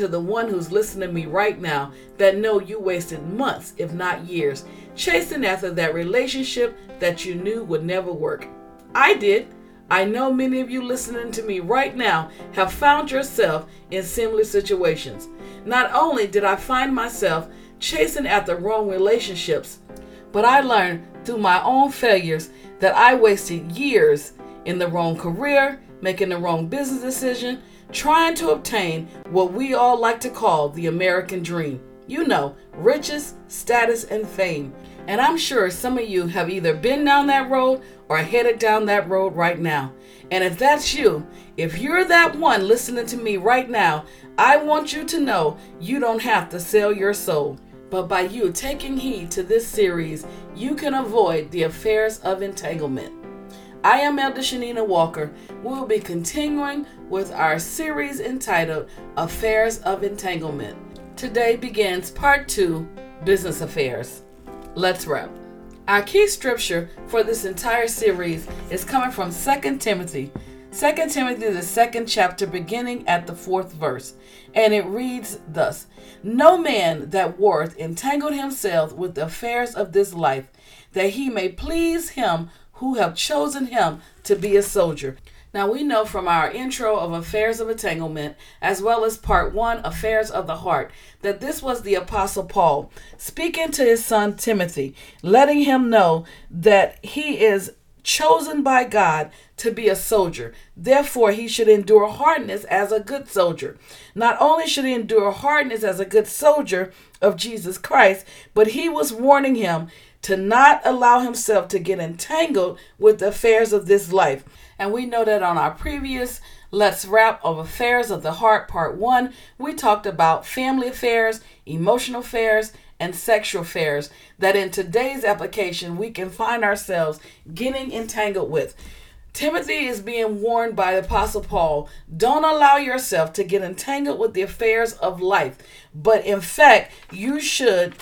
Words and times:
to 0.00 0.08
the 0.08 0.18
one 0.18 0.48
who's 0.48 0.72
listening 0.72 1.08
to 1.08 1.14
me 1.14 1.26
right 1.26 1.60
now 1.60 1.92
that 2.16 2.38
know 2.38 2.58
you 2.58 2.80
wasted 2.80 3.22
months, 3.22 3.74
if 3.76 3.92
not 3.92 4.24
years, 4.24 4.64
chasing 4.96 5.44
after 5.44 5.70
that 5.70 5.92
relationship 5.92 6.74
that 7.00 7.26
you 7.26 7.34
knew 7.34 7.62
would 7.64 7.84
never 7.84 8.10
work. 8.10 8.48
I 8.94 9.14
did. 9.14 9.54
I 9.90 10.06
know 10.06 10.32
many 10.32 10.62
of 10.62 10.70
you 10.70 10.82
listening 10.82 11.32
to 11.32 11.42
me 11.42 11.60
right 11.60 11.94
now 11.94 12.30
have 12.52 12.72
found 12.72 13.10
yourself 13.10 13.68
in 13.90 14.02
similar 14.02 14.44
situations. 14.44 15.28
Not 15.66 15.92
only 15.92 16.26
did 16.26 16.44
I 16.44 16.56
find 16.56 16.94
myself 16.94 17.50
chasing 17.78 18.26
after 18.26 18.56
wrong 18.56 18.88
relationships, 18.88 19.80
but 20.32 20.46
I 20.46 20.60
learned 20.60 21.06
through 21.26 21.38
my 21.38 21.62
own 21.62 21.90
failures 21.90 22.48
that 22.78 22.96
I 22.96 23.16
wasted 23.16 23.72
years 23.72 24.32
in 24.64 24.78
the 24.78 24.88
wrong 24.88 25.14
career, 25.18 25.78
making 26.00 26.30
the 26.30 26.38
wrong 26.38 26.68
business 26.68 27.02
decision, 27.02 27.60
trying 27.92 28.34
to 28.36 28.50
obtain 28.50 29.06
what 29.30 29.52
we 29.52 29.74
all 29.74 29.98
like 29.98 30.20
to 30.20 30.30
call 30.30 30.68
the 30.68 30.86
American 30.86 31.42
dream. 31.42 31.80
You 32.06 32.26
know, 32.26 32.56
riches, 32.74 33.34
status, 33.48 34.04
and 34.04 34.26
fame. 34.26 34.74
And 35.06 35.20
I'm 35.20 35.36
sure 35.36 35.70
some 35.70 35.98
of 35.98 36.08
you 36.08 36.26
have 36.26 36.50
either 36.50 36.74
been 36.74 37.04
down 37.04 37.26
that 37.28 37.50
road 37.50 37.82
or 38.08 38.18
headed 38.18 38.58
down 38.58 38.86
that 38.86 39.08
road 39.08 39.34
right 39.34 39.58
now. 39.58 39.92
And 40.30 40.44
if 40.44 40.58
that's 40.58 40.94
you, 40.94 41.26
if 41.56 41.78
you're 41.78 42.04
that 42.04 42.36
one 42.36 42.66
listening 42.66 43.06
to 43.06 43.16
me 43.16 43.36
right 43.36 43.68
now, 43.68 44.04
I 44.38 44.56
want 44.56 44.92
you 44.92 45.04
to 45.04 45.20
know 45.20 45.58
you 45.80 46.00
don't 46.00 46.22
have 46.22 46.48
to 46.50 46.60
sell 46.60 46.92
your 46.92 47.14
soul. 47.14 47.58
But 47.90 48.08
by 48.08 48.22
you 48.22 48.52
taking 48.52 48.96
heed 48.96 49.30
to 49.32 49.42
this 49.42 49.66
series, 49.66 50.24
you 50.54 50.76
can 50.76 50.94
avoid 50.94 51.50
the 51.50 51.64
affairs 51.64 52.18
of 52.20 52.40
entanglement. 52.40 53.19
I 53.82 54.00
am 54.00 54.18
Elder 54.18 54.42
Shanina 54.42 54.86
Walker. 54.86 55.32
We 55.62 55.70
will 55.70 55.86
be 55.86 56.00
continuing 56.00 56.86
with 57.08 57.32
our 57.32 57.58
series 57.58 58.20
entitled 58.20 58.90
Affairs 59.16 59.78
of 59.78 60.04
Entanglement. 60.04 60.76
Today 61.16 61.56
begins 61.56 62.10
part 62.10 62.46
two 62.46 62.86
Business 63.24 63.62
Affairs. 63.62 64.22
Let's 64.74 65.06
wrap. 65.06 65.30
Our 65.88 66.02
key 66.02 66.28
scripture 66.28 66.90
for 67.06 67.22
this 67.22 67.46
entire 67.46 67.88
series 67.88 68.46
is 68.70 68.84
coming 68.84 69.10
from 69.10 69.32
2 69.32 69.78
Timothy. 69.78 70.30
2 70.78 70.92
Timothy, 71.08 71.48
the 71.48 71.62
second 71.62 72.04
chapter, 72.06 72.46
beginning 72.46 73.08
at 73.08 73.26
the 73.26 73.34
fourth 73.34 73.72
verse. 73.72 74.12
And 74.54 74.74
it 74.74 74.84
reads 74.84 75.40
thus 75.48 75.86
No 76.22 76.58
man 76.58 77.08
that 77.10 77.38
warreth 77.38 77.78
entangled 77.78 78.34
himself 78.34 78.92
with 78.92 79.14
the 79.14 79.24
affairs 79.24 79.74
of 79.74 79.92
this 79.92 80.12
life, 80.12 80.48
that 80.92 81.10
he 81.10 81.30
may 81.30 81.48
please 81.48 82.10
him 82.10 82.50
who 82.80 82.94
have 82.94 83.14
chosen 83.14 83.66
him 83.66 84.00
to 84.24 84.34
be 84.34 84.56
a 84.56 84.62
soldier. 84.62 85.16
Now 85.52 85.70
we 85.70 85.82
know 85.82 86.04
from 86.04 86.26
our 86.26 86.50
intro 86.50 86.96
of 86.96 87.12
Affairs 87.12 87.60
of 87.60 87.68
Entanglement, 87.68 88.36
as 88.62 88.80
well 88.80 89.04
as 89.04 89.18
part 89.18 89.52
one, 89.52 89.80
Affairs 89.84 90.30
of 90.30 90.46
the 90.46 90.56
Heart, 90.56 90.90
that 91.22 91.40
this 91.40 91.62
was 91.62 91.82
the 91.82 91.94
Apostle 91.94 92.44
Paul 92.44 92.90
speaking 93.18 93.70
to 93.72 93.84
his 93.84 94.04
son 94.04 94.36
Timothy, 94.36 94.94
letting 95.22 95.62
him 95.62 95.90
know 95.90 96.24
that 96.50 97.04
he 97.04 97.40
is 97.44 97.72
chosen 98.02 98.62
by 98.62 98.84
God 98.84 99.30
to 99.58 99.70
be 99.70 99.88
a 99.88 99.96
soldier. 99.96 100.54
Therefore, 100.74 101.32
he 101.32 101.48
should 101.48 101.68
endure 101.68 102.08
hardness 102.08 102.64
as 102.64 102.92
a 102.92 103.00
good 103.00 103.28
soldier. 103.28 103.76
Not 104.14 104.36
only 104.40 104.66
should 104.66 104.86
he 104.86 104.94
endure 104.94 105.32
hardness 105.32 105.84
as 105.84 106.00
a 106.00 106.06
good 106.06 106.26
soldier 106.26 106.92
of 107.20 107.36
Jesus 107.36 107.76
Christ, 107.76 108.24
but 108.54 108.68
he 108.68 108.88
was 108.88 109.12
warning 109.12 109.56
him 109.56 109.88
to 110.22 110.36
not 110.36 110.80
allow 110.84 111.20
himself 111.20 111.68
to 111.68 111.78
get 111.78 111.98
entangled 111.98 112.78
with 112.98 113.18
the 113.18 113.28
affairs 113.28 113.72
of 113.72 113.86
this 113.86 114.12
life. 114.12 114.44
And 114.78 114.92
we 114.92 115.06
know 115.06 115.24
that 115.24 115.42
on 115.42 115.58
our 115.58 115.70
previous 115.70 116.40
Let's 116.70 117.04
Wrap 117.04 117.40
of 117.44 117.58
Affairs 117.58 118.10
of 118.10 118.22
the 118.22 118.34
Heart, 118.34 118.68
Part 118.68 118.96
1, 118.96 119.32
we 119.58 119.74
talked 119.74 120.06
about 120.06 120.46
family 120.46 120.88
affairs, 120.88 121.40
emotional 121.66 122.20
affairs, 122.20 122.72
and 123.00 123.16
sexual 123.16 123.62
affairs 123.62 124.10
that 124.38 124.54
in 124.54 124.70
today's 124.70 125.24
application 125.24 125.96
we 125.96 126.10
can 126.10 126.30
find 126.30 126.62
ourselves 126.62 127.18
getting 127.52 127.90
entangled 127.92 128.50
with. 128.50 128.76
Timothy 129.32 129.86
is 129.86 130.00
being 130.00 130.42
warned 130.42 130.76
by 130.76 130.92
the 130.92 131.00
Apostle 131.00 131.40
Paul 131.40 131.88
don't 132.14 132.44
allow 132.44 132.76
yourself 132.76 133.32
to 133.34 133.44
get 133.44 133.62
entangled 133.62 134.18
with 134.18 134.34
the 134.34 134.42
affairs 134.42 134.92
of 134.94 135.22
life, 135.22 135.56
but 135.94 136.24
in 136.26 136.40
fact, 136.40 136.92
you 137.12 137.40
should 137.40 137.94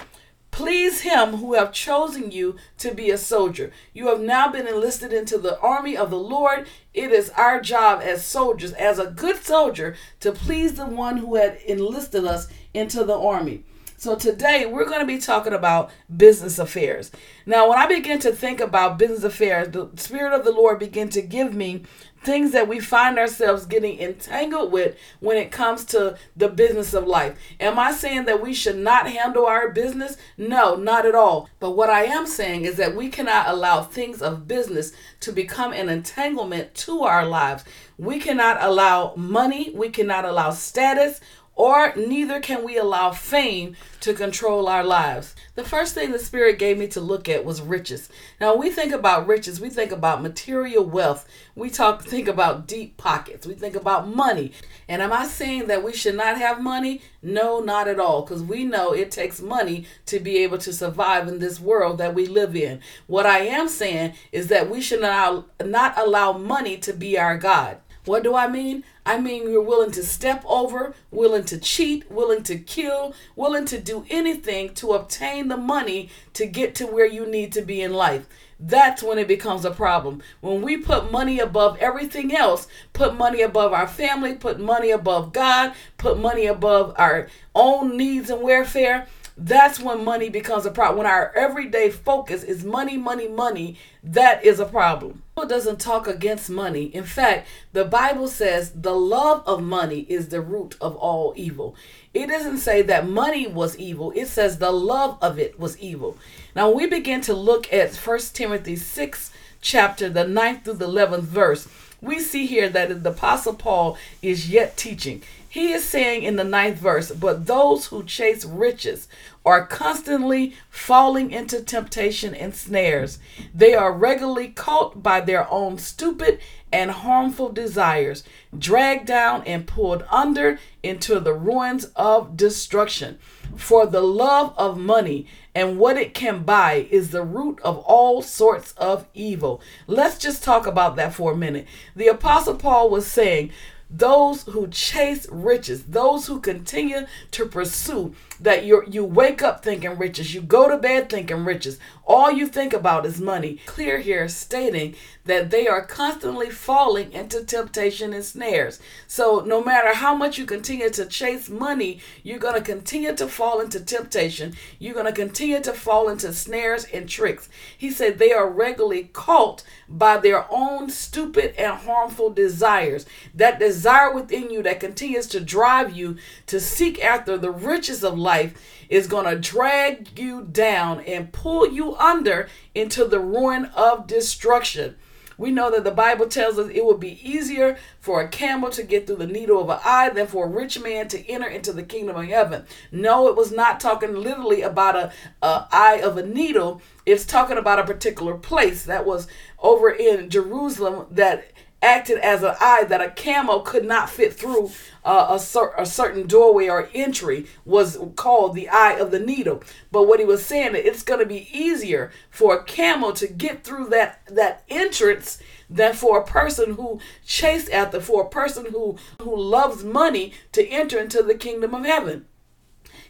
Please 0.51 1.03
him 1.03 1.37
who 1.37 1.55
have 1.55 1.73
chosen 1.73 2.31
you 2.31 2.57
to 2.79 2.93
be 2.93 3.11
a 3.11 3.19
soldier. 3.19 3.71
You 3.93 4.09
have 4.09 4.21
now 4.21 4.51
been 4.51 4.67
enlisted 4.67 5.13
into 5.13 5.39
the 5.39 5.59
army 5.61 5.97
of 5.97 6.11
the 6.11 6.19
Lord. 6.19 6.67
It 6.93 7.13
is 7.13 7.31
our 7.31 7.61
job 7.61 8.01
as 8.03 8.25
soldiers, 8.25 8.73
as 8.73 8.99
a 8.99 9.11
good 9.11 9.37
soldier, 9.37 9.97
to 10.21 10.33
please 10.33 10.75
the 10.75 10.87
one 10.87 11.19
who 11.19 11.37
had 11.37 11.59
enlisted 11.67 12.25
us 12.25 12.49
into 12.75 13.05
the 13.05 13.19
army. 13.19 13.65
So 14.01 14.15
today 14.15 14.65
we're 14.65 14.85
going 14.85 15.01
to 15.01 15.07
be 15.07 15.19
talking 15.19 15.53
about 15.53 15.91
business 16.17 16.61
affairs. 16.61 17.11
Now, 17.47 17.69
when 17.69 17.81
I 17.81 17.87
begin 17.87 18.21
to 18.21 18.31
think 18.31 18.61
about 18.61 18.97
business 18.97 19.25
affairs, 19.25 19.71
the 19.71 19.91
Spirit 19.97 20.33
of 20.33 20.45
the 20.45 20.53
Lord 20.53 20.79
began 20.79 21.09
to 21.09 21.21
give 21.21 21.53
me 21.53 21.83
things 22.23 22.53
that 22.53 22.69
we 22.69 22.81
find 22.81 23.19
ourselves 23.19 23.67
getting 23.67 24.01
entangled 24.01 24.73
with 24.73 24.97
when 25.21 25.37
it 25.37 25.51
comes 25.51 25.85
to 25.87 26.17
the 26.37 26.49
business 26.49 26.95
of 26.95 27.07
life. 27.07 27.39
Am 27.61 27.79
I 27.79 27.93
saying 27.93 28.25
that 28.27 28.43
we 28.43 28.53
should 28.53 28.77
not 28.77 29.09
handle 29.09 29.47
our 29.47 29.71
business? 29.71 30.17
No, 30.37 30.75
not 30.77 31.07
at 31.07 31.15
all. 31.15 31.49
But 31.61 31.73
what 31.73 31.91
I 31.91 32.05
am 32.05 32.27
saying 32.27 32.65
is 32.65 32.77
that 32.77 32.95
we 32.95 33.09
cannot 33.09 33.49
allow 33.49 33.83
things 33.83 34.21
of 34.21 34.49
business 34.49 34.93
to 35.21 35.33
become 35.33 35.73
an 35.73 35.89
entanglement 35.89 36.75
to 36.75 37.03
our 37.03 37.27
lives. 37.27 37.65
We 37.97 38.21
cannot 38.21 38.63
allow 38.63 39.15
money, 39.17 39.73
we 39.75 39.89
cannot 39.89 40.25
allow 40.25 40.51
status, 40.51 41.21
or 41.59 41.93
neither 41.97 42.39
can 42.39 42.65
we 42.65 42.79
allow 42.79 43.11
fame 43.11 43.77
to 43.99 44.15
control 44.15 44.69
our 44.69 44.85
lives. 44.85 45.35
The 45.57 45.65
first 45.65 45.93
thing 45.93 46.13
the 46.13 46.19
Spirit 46.21 46.57
gave 46.57 46.79
me 46.79 46.87
to 46.87 47.01
look 47.01 47.29
at 47.29 47.45
was 47.45 47.61
riches. 47.61 48.09
Now, 48.41 48.53
when 48.53 48.61
we 48.61 48.71
think 48.71 48.93
about 48.93 49.27
riches, 49.27 49.61
we 49.61 49.69
think 49.69 49.91
about 49.91 50.23
material 50.23 50.85
wealth, 50.85 51.29
we 51.57 51.69
talk 51.69 52.05
think 52.05 52.29
about 52.29 52.69
deep 52.69 52.97
pockets, 52.97 53.45
we 53.45 53.55
think 53.55 53.75
about 53.75 54.07
money. 54.07 54.53
And 54.89 55.03
am 55.03 55.13
I 55.13 55.27
saying 55.27 55.67
that 55.67 55.83
we 55.83 55.93
should 55.93 56.15
not 56.15 56.39
have 56.39 56.63
money? 56.63 57.03
No, 57.23 57.59
not 57.59 57.89
at 57.89 57.99
all, 57.99 58.23
because 58.23 58.45
we 58.45 58.63
know 58.63 58.93
it 58.93 59.11
takes 59.11 59.43
money 59.43 59.85
to 60.07 60.21
be 60.21 60.39
able 60.39 60.59
to 60.59 60.73
survive 60.73 61.27
in 61.27 61.41
this 61.41 61.59
world 61.59 61.99
that 61.99 62.15
we 62.15 62.27
live 62.27 62.55
in. 62.55 62.81
What 63.09 63.27
I 63.27 63.41
am 63.41 63.67
saying 63.67 64.15
is 64.31 64.47
that 64.47 64.71
we 64.71 64.81
should 64.81 65.01
not, 65.01 65.49
not 65.61 65.99
allow 65.99 66.39
money 66.39 66.77
to 66.79 66.93
be 66.93 67.19
our 67.19 67.37
God. 67.37 67.79
What 68.09 68.23
do 68.23 68.35
I 68.35 68.49
mean? 68.49 68.85
I 69.05 69.21
mean 69.21 69.51
you're 69.51 69.61
willing 69.61 69.91
to 69.91 70.03
step 70.03 70.43
over, 70.47 70.95
willing 71.11 71.45
to 71.45 71.59
cheat, 71.59 72.11
willing 72.11 72.43
to 72.45 72.57
kill, 72.57 73.15
willing 73.37 73.67
to 73.67 73.79
do 73.79 74.07
anything 74.09 74.73
to 74.77 74.93
obtain 74.93 75.49
the 75.49 75.59
money 75.59 76.09
to 76.33 76.47
get 76.47 76.75
to 76.77 76.87
where 76.87 77.05
you 77.05 77.27
need 77.27 77.53
to 77.53 77.61
be 77.61 77.83
in 77.83 77.93
life. 77.93 78.27
That's 78.59 79.03
when 79.03 79.19
it 79.19 79.29
becomes 79.29 79.67
a 79.67 79.71
problem. 79.73 80.23
When 80.41 80.63
we 80.63 80.79
put 80.79 81.13
money 81.13 81.39
above 81.39 81.77
everything 81.81 82.35
else, 82.35 82.67
put 82.95 83.15
money 83.15 83.43
above 83.43 83.75
our 83.75 83.87
family, 83.87 84.35
put 84.35 84.59
money 84.59 84.91
above 84.91 85.35
God, 85.35 85.75
put 85.99 86.19
money 86.19 86.47
above 86.47 86.95
our 86.97 87.29
own 87.55 87.95
needs 87.99 88.31
and 88.31 88.41
welfare, 88.41 89.07
that's 89.41 89.79
when 89.79 90.05
money 90.05 90.29
becomes 90.29 90.67
a 90.67 90.71
problem. 90.73 90.99
When 90.99 91.07
our 91.07 91.33
everyday 91.37 91.91
focus 91.91 92.43
is 92.43 92.65
money, 92.65 92.97
money, 92.97 93.29
money, 93.29 93.79
that 94.03 94.45
is 94.45 94.59
a 94.59 94.67
problem. 94.67 95.23
Bible 95.37 95.49
doesn't 95.49 95.81
talk 95.81 96.09
against 96.09 96.51
money. 96.51 96.87
In 96.87 97.05
fact, 97.05 97.47
the 97.73 97.85
Bible 97.85 98.27
says 98.27 98.73
the 98.73 98.97
love 98.97 99.45
of 99.47 99.63
money 99.63 100.01
is 100.09 100.29
the 100.29 100.41
root 100.41 100.77
of 100.81 100.97
all 100.97 101.33
evil. 101.37 101.77
It 102.13 102.27
doesn't 102.27 102.59
say 102.59 102.83
that 102.83 103.09
money 103.09 103.47
was 103.47 103.79
evil. 103.79 104.13
It 104.17 104.27
says 104.27 104.59
the 104.59 104.73
love 104.73 105.17
of 105.23 105.39
it 105.39 105.61
was 105.61 105.79
evil. 105.79 106.19
Now 106.57 106.69
when 106.69 106.79
we 106.79 106.87
begin 106.87 107.21
to 107.23 107.35
look 107.35 107.73
at 107.73 107.95
1 107.95 108.19
Timothy 108.33 108.75
6 108.75 109.31
chapter, 109.61 110.09
the 110.09 110.25
9th 110.25 110.65
through 110.65 110.75
the 110.75 110.89
11th 110.89 111.21
verse. 111.21 111.69
We 112.01 112.21
see 112.21 112.47
here 112.47 112.69
that 112.69 113.03
the 113.03 113.11
apostle 113.11 113.55
Paul 113.55 113.97
is 114.23 114.51
yet 114.51 114.77
teaching. 114.77 115.23
He 115.59 115.73
is 115.73 115.83
saying 115.83 116.23
in 116.23 116.37
the 116.37 116.45
ninth 116.45 116.79
verse, 116.79 117.11
but 117.11 117.47
those 117.47 117.87
who 117.87 118.05
chase 118.05 118.45
riches 118.45 119.09
are 119.45 119.67
constantly 119.67 120.55
falling 120.71 121.33
into 121.33 121.61
temptation 121.61 122.33
and 122.33 122.55
snares. 122.55 123.19
They 123.53 123.75
are 123.75 123.93
regularly 123.93 124.51
caught 124.51 125.03
by 125.03 125.21
their 125.21 125.51
own 125.51 125.79
stupid 125.79 126.39
and 126.73 126.93
harmful 126.93 127.49
desires, 127.49 128.23
dragged 128.57 129.07
down 129.07 129.43
and 129.47 129.67
pulled 129.67 130.05
under 130.13 130.61
into 130.85 131.19
the 131.19 131.35
ruins 131.35 131.87
of 131.97 132.37
destruction. 132.37 133.19
For 133.57 133.85
the 133.85 134.01
love 134.03 134.55
of 134.57 134.79
money 134.79 135.27
and 135.57 135.77
what 135.77 135.97
it 135.97 136.15
can 136.15 136.45
buy 136.45 136.87
is 136.89 137.11
the 137.11 137.25
root 137.25 137.59
of 137.65 137.79
all 137.79 138.23
sorts 138.23 138.75
of 138.77 139.09
evil. 139.13 139.61
Let's 139.89 140.19
just 140.19 140.45
talk 140.45 140.69
about 140.69 140.95
that 140.97 141.15
for 141.15 141.33
a 141.33 141.37
minute. 141.37 141.67
The 141.97 142.07
Apostle 142.07 142.55
Paul 142.55 142.91
was 142.91 143.09
saying, 143.09 143.51
those 143.91 144.43
who 144.43 144.69
chase 144.69 145.27
riches, 145.31 145.85
those 145.85 146.27
who 146.27 146.41
continue 146.41 147.07
to 147.31 147.47
pursue 147.47 148.15
that 148.41 148.65
you 148.65 148.85
you 148.87 149.05
wake 149.05 149.43
up 149.43 149.65
thinking 149.65 149.99
riches, 149.99 150.35
you 150.35 150.41
go 150.41 150.69
to 150.69 150.77
bed 150.77 151.09
thinking 151.09 151.45
riches. 151.45 151.79
All 152.07 152.31
you 152.31 152.47
think 152.47 152.73
about 152.73 153.05
is 153.05 153.21
money. 153.21 153.61
Clear 153.67 153.99
here 153.99 154.29
stating 154.29 154.95
that 155.25 155.51
they 155.51 155.67
are 155.67 155.85
constantly 155.85 156.49
falling 156.49 157.13
into 157.13 157.45
temptation 157.45 158.13
and 158.15 158.25
snares. 158.25 158.81
So 159.07 159.41
no 159.41 159.63
matter 159.63 159.95
how 159.95 160.15
much 160.15 160.39
you 160.39 160.47
continue 160.47 160.89
to 160.91 161.05
chase 161.05 161.51
money, 161.51 162.01
you're 162.23 162.39
going 162.39 162.55
to 162.55 162.63
continue 162.63 163.15
to 163.15 163.27
fall 163.27 163.61
into 163.61 163.81
temptation. 163.81 164.55
You're 164.79 164.95
going 164.95 165.07
to 165.07 165.13
continue 165.13 165.61
to 165.61 165.73
fall 165.73 166.09
into 166.09 166.33
snares 166.33 166.87
and 166.93 167.09
tricks. 167.09 167.49
He 167.77 167.91
said 167.91 168.19
they 168.19 168.33
are 168.33 168.49
regularly 168.49 169.11
caught 169.13 169.65
by 169.89 170.17
their 170.17 170.47
own 170.51 170.89
stupid 170.89 171.55
and 171.59 171.75
harmful 171.75 172.31
desires. 172.31 173.05
That 173.35 173.59
desire 173.59 173.78
within 173.85 174.51
you 174.51 174.63
that 174.63 174.81
continues 174.81 175.27
to 175.29 175.41
drive 175.41 175.97
you 175.97 176.17
to 176.47 176.61
seek 176.61 177.03
after 177.03 177.37
the 177.37 177.51
riches 177.51 178.03
of 178.03 178.19
life 178.19 178.61
is 178.89 179.07
going 179.07 179.27
to 179.27 179.39
drag 179.39 180.19
you 180.19 180.43
down 180.51 181.01
and 181.01 181.33
pull 181.33 181.71
you 181.71 181.97
under 181.97 182.49
into 182.75 183.05
the 183.05 183.21
ruin 183.21 183.67
of 183.75 184.07
destruction. 184.07 184.97
We 185.39 185.53
know 185.53 185.71
that 185.71 185.85
the 185.85 185.93
Bible 185.93 186.27
tells 186.27 186.59
us 186.59 186.69
it 186.75 186.85
would 186.85 186.99
be 186.99 187.21
easier 187.23 187.79
for 188.01 188.21
a 188.21 188.29
camel 188.29 188.71
to 188.71 188.83
get 188.83 189.07
through 189.07 189.17
the 189.17 189.27
needle 189.27 189.63
of 189.63 189.71
an 189.71 189.79
eye 189.85 190.09
than 190.11 190.27
for 190.27 190.47
a 190.47 190.51
rich 190.51 190.81
man 190.81 191.07
to 191.09 191.31
enter 191.31 191.47
into 191.47 191.73
the 191.73 191.85
kingdom 191.85 192.17
of 192.17 192.27
heaven. 192.27 192.65
No, 192.91 193.29
it 193.29 193.37
was 193.37 193.53
not 193.53 193.79
talking 193.79 194.17
literally 194.17 194.63
about 194.63 194.97
a, 194.97 195.13
a 195.41 195.69
eye 195.71 196.01
of 196.03 196.19
a 196.19 196.27
needle. 196.27 196.83
It's 197.07 197.25
talking 197.25 197.57
about 197.57 197.79
a 197.79 197.85
particular 197.85 198.35
place 198.35 198.85
that 198.87 199.07
was 199.07 199.29
over 199.61 199.91
in 199.91 200.29
Jerusalem 200.29 201.07
that 201.13 201.53
acted 201.81 202.19
as 202.19 202.43
an 202.43 202.55
eye 202.61 202.85
that 202.85 203.01
a 203.01 203.11
camel 203.11 203.61
could 203.61 203.85
not 203.85 204.11
fit 204.11 204.33
through 204.33 204.71
uh, 205.05 205.29
a, 205.31 205.39
cer- 205.39 205.75
a 205.79 205.87
certain 205.87 206.27
doorway 206.27 206.69
or 206.69 206.89
entry 206.93 207.47
was 207.65 207.99
called 208.17 208.55
the 208.55 208.69
eye 208.69 208.95
of 208.95 209.11
the 209.11 209.21
needle 209.21 209.63
but 209.93 210.09
what 210.09 210.19
he 210.19 210.27
was 210.27 210.45
saying 210.45 210.73
it's 210.75 211.05
going 211.05 211.21
to 211.21 211.27
be 211.27 211.49
easier 211.53 212.11
for 212.31 212.57
a 212.57 212.65
camel 212.65 213.13
to 213.13 213.29
get 213.29 213.63
through 213.63 213.87
that 213.87 214.21
that 214.27 214.65
entrance 214.69 215.39
than 215.71 215.95
for 215.95 216.19
a 216.19 216.27
person 216.27 216.75
who 216.75 216.99
chased 217.25 217.71
after 217.71 218.01
for 218.01 218.23
a 218.23 218.29
person 218.29 218.67
who 218.73 218.97
who 219.23 219.37
loves 219.37 219.85
money 219.85 220.33
to 220.51 220.67
enter 220.69 220.99
into 220.99 221.23
the 221.23 221.35
kingdom 221.35 221.75
of 221.75 221.85
heaven 221.85 222.27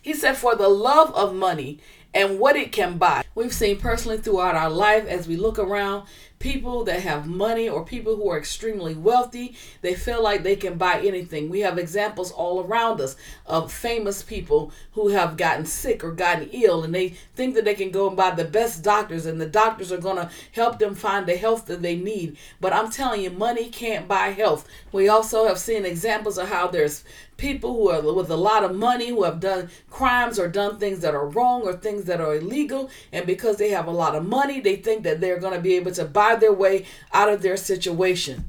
he 0.03 0.13
said 0.13 0.37
for 0.37 0.55
the 0.55 0.69
love 0.69 1.15
of 1.15 1.35
money 1.35 1.81
and 2.15 2.39
what 2.39 2.57
it 2.57 2.73
can 2.73 2.99
buy. 2.99 3.25
We've 3.35 3.53
seen 3.53 3.79
personally 3.79 4.19
throughout 4.19 4.55
our 4.55 4.71
life 4.71 5.07
as 5.07 5.29
we 5.29 5.37
look 5.37 5.59
around 5.59 6.07
people 6.39 6.85
that 6.85 7.03
have 7.03 7.27
money 7.27 7.69
or 7.69 7.85
people 7.85 8.17
who 8.17 8.31
are 8.31 8.39
extremely 8.39 8.95
wealthy, 8.95 9.57
they 9.81 9.95
feel 9.95 10.23
like 10.23 10.43
they 10.43 10.57
can 10.57 10.79
buy 10.79 11.01
anything. 11.01 11.49
We 11.49 11.61
have 11.61 11.79
examples 11.79 12.31
all 12.31 12.65
around 12.65 13.01
us 13.01 13.17
of 13.47 13.73
famous 13.73 14.23
people 14.23 14.73
who 14.93 15.09
have 15.09 15.37
gotten 15.37 15.67
sick 15.67 16.05
or 16.05 16.13
gotten 16.13 16.49
ill 16.53 16.85
and 16.85 16.95
they 16.95 17.11
think 17.35 17.55
that 17.55 17.65
they 17.65 17.75
can 17.75 17.91
go 17.91 18.09
and 18.09 18.17
buy 18.17 18.31
the 18.31 18.45
best 18.45 18.85
doctors 18.85 19.27
and 19.27 19.41
the 19.41 19.47
doctors 19.47 19.91
are 19.91 19.99
going 19.99 20.17
to 20.17 20.31
help 20.53 20.79
them 20.79 20.95
find 20.95 21.27
the 21.27 21.37
health 21.37 21.67
that 21.67 21.83
they 21.83 21.97
need. 21.97 22.37
But 22.61 22.73
I'm 22.73 22.91
telling 22.91 23.23
you, 23.23 23.31
money 23.31 23.69
can't 23.69 24.07
buy 24.07 24.29
health. 24.29 24.69
We 24.93 25.09
also 25.09 25.47
have 25.47 25.59
seen 25.59 25.85
examples 25.85 26.39
of 26.39 26.49
how 26.49 26.69
there's 26.69 27.05
people 27.39 27.73
who 27.73 27.89
are 27.89 28.03
with 28.13 28.31
a 28.31 28.37
lot 28.37 28.65
of 28.65 28.77
money 28.77 29.09
who 29.09 29.23
have 29.23 29.41
done 29.41 29.71
crimes 29.89 30.39
or 30.39 30.49
done 30.49 30.79
things 30.79 31.01
that 31.01 31.15
are 31.15 31.29
wrong 31.29 31.63
or 31.63 31.73
things 31.73 32.05
that 32.05 32.21
are 32.21 32.35
illegal 32.35 32.91
and 33.13 33.25
because 33.27 33.57
they 33.57 33.71
have 33.71 33.87
a 33.87 33.91
lot 33.91 34.15
of 34.15 34.27
money 34.27 34.61
they 34.61 34.77
think 34.77 35.05
that 35.05 35.21
they're 35.21 35.41
going 35.41 35.55
to 35.55 35.61
be 35.61 35.75
able 35.75 35.93
to 35.93 36.05
buy 36.05 36.35
their 36.35 36.53
way 36.53 36.85
out 37.15 37.33
of 37.33 37.41
their 37.41 37.57
situation 37.57 38.45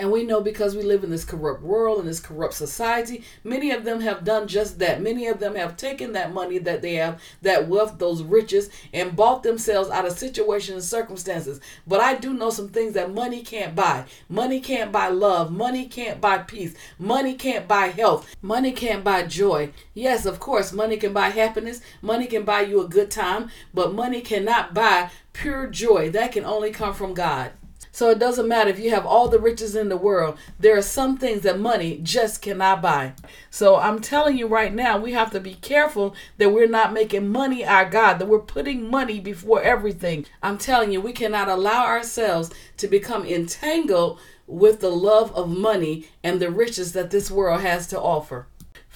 and 0.00 0.10
we 0.10 0.24
know 0.24 0.40
because 0.40 0.74
we 0.74 0.82
live 0.82 1.04
in 1.04 1.10
this 1.10 1.26
corrupt 1.26 1.62
world 1.62 1.98
and 1.98 2.08
this 2.08 2.20
corrupt 2.20 2.54
society, 2.54 3.22
many 3.44 3.70
of 3.70 3.84
them 3.84 4.00
have 4.00 4.24
done 4.24 4.48
just 4.48 4.78
that. 4.78 5.02
Many 5.02 5.26
of 5.26 5.40
them 5.40 5.54
have 5.56 5.76
taken 5.76 6.12
that 6.12 6.32
money 6.32 6.56
that 6.56 6.80
they 6.80 6.94
have, 6.94 7.20
that 7.42 7.68
wealth, 7.68 7.98
those 7.98 8.22
riches, 8.22 8.70
and 8.94 9.14
bought 9.14 9.42
themselves 9.42 9.90
out 9.90 10.06
of 10.06 10.18
situations 10.18 10.70
and 10.70 10.82
circumstances. 10.82 11.60
But 11.86 12.00
I 12.00 12.14
do 12.14 12.32
know 12.32 12.48
some 12.48 12.70
things 12.70 12.94
that 12.94 13.12
money 13.12 13.42
can't 13.42 13.74
buy. 13.74 14.06
Money 14.30 14.60
can't 14.60 14.90
buy 14.90 15.08
love. 15.08 15.52
Money 15.52 15.84
can't 15.84 16.18
buy 16.18 16.38
peace. 16.38 16.74
Money 16.98 17.34
can't 17.34 17.68
buy 17.68 17.88
health. 17.88 18.34
Money 18.40 18.72
can't 18.72 19.04
buy 19.04 19.24
joy. 19.24 19.70
Yes, 19.92 20.24
of 20.24 20.40
course, 20.40 20.72
money 20.72 20.96
can 20.96 21.12
buy 21.12 21.28
happiness. 21.28 21.82
Money 22.00 22.26
can 22.26 22.44
buy 22.44 22.62
you 22.62 22.80
a 22.80 22.88
good 22.88 23.10
time. 23.10 23.50
But 23.74 23.92
money 23.92 24.22
cannot 24.22 24.72
buy 24.72 25.10
pure 25.34 25.66
joy. 25.66 26.08
That 26.10 26.32
can 26.32 26.46
only 26.46 26.70
come 26.70 26.94
from 26.94 27.12
God. 27.12 27.52
So 28.00 28.08
it 28.08 28.18
doesn't 28.18 28.48
matter 28.48 28.70
if 28.70 28.80
you 28.80 28.88
have 28.92 29.04
all 29.04 29.28
the 29.28 29.38
riches 29.38 29.76
in 29.76 29.90
the 29.90 29.96
world, 29.98 30.38
there 30.58 30.74
are 30.74 30.80
some 30.80 31.18
things 31.18 31.42
that 31.42 31.58
money 31.58 32.00
just 32.02 32.40
cannot 32.40 32.80
buy. 32.80 33.12
So 33.50 33.76
I'm 33.76 34.00
telling 34.00 34.38
you 34.38 34.46
right 34.46 34.72
now, 34.72 34.96
we 34.96 35.12
have 35.12 35.30
to 35.32 35.38
be 35.38 35.56
careful 35.56 36.14
that 36.38 36.48
we're 36.48 36.66
not 36.66 36.94
making 36.94 37.28
money 37.28 37.62
our 37.62 37.84
God, 37.84 38.18
that 38.18 38.26
we're 38.26 38.38
putting 38.38 38.88
money 38.90 39.20
before 39.20 39.62
everything. 39.62 40.24
I'm 40.42 40.56
telling 40.56 40.92
you, 40.92 41.02
we 41.02 41.12
cannot 41.12 41.50
allow 41.50 41.84
ourselves 41.84 42.50
to 42.78 42.88
become 42.88 43.26
entangled 43.26 44.18
with 44.46 44.80
the 44.80 44.88
love 44.88 45.30
of 45.36 45.50
money 45.50 46.08
and 46.24 46.40
the 46.40 46.50
riches 46.50 46.94
that 46.94 47.10
this 47.10 47.30
world 47.30 47.60
has 47.60 47.86
to 47.88 48.00
offer. 48.00 48.46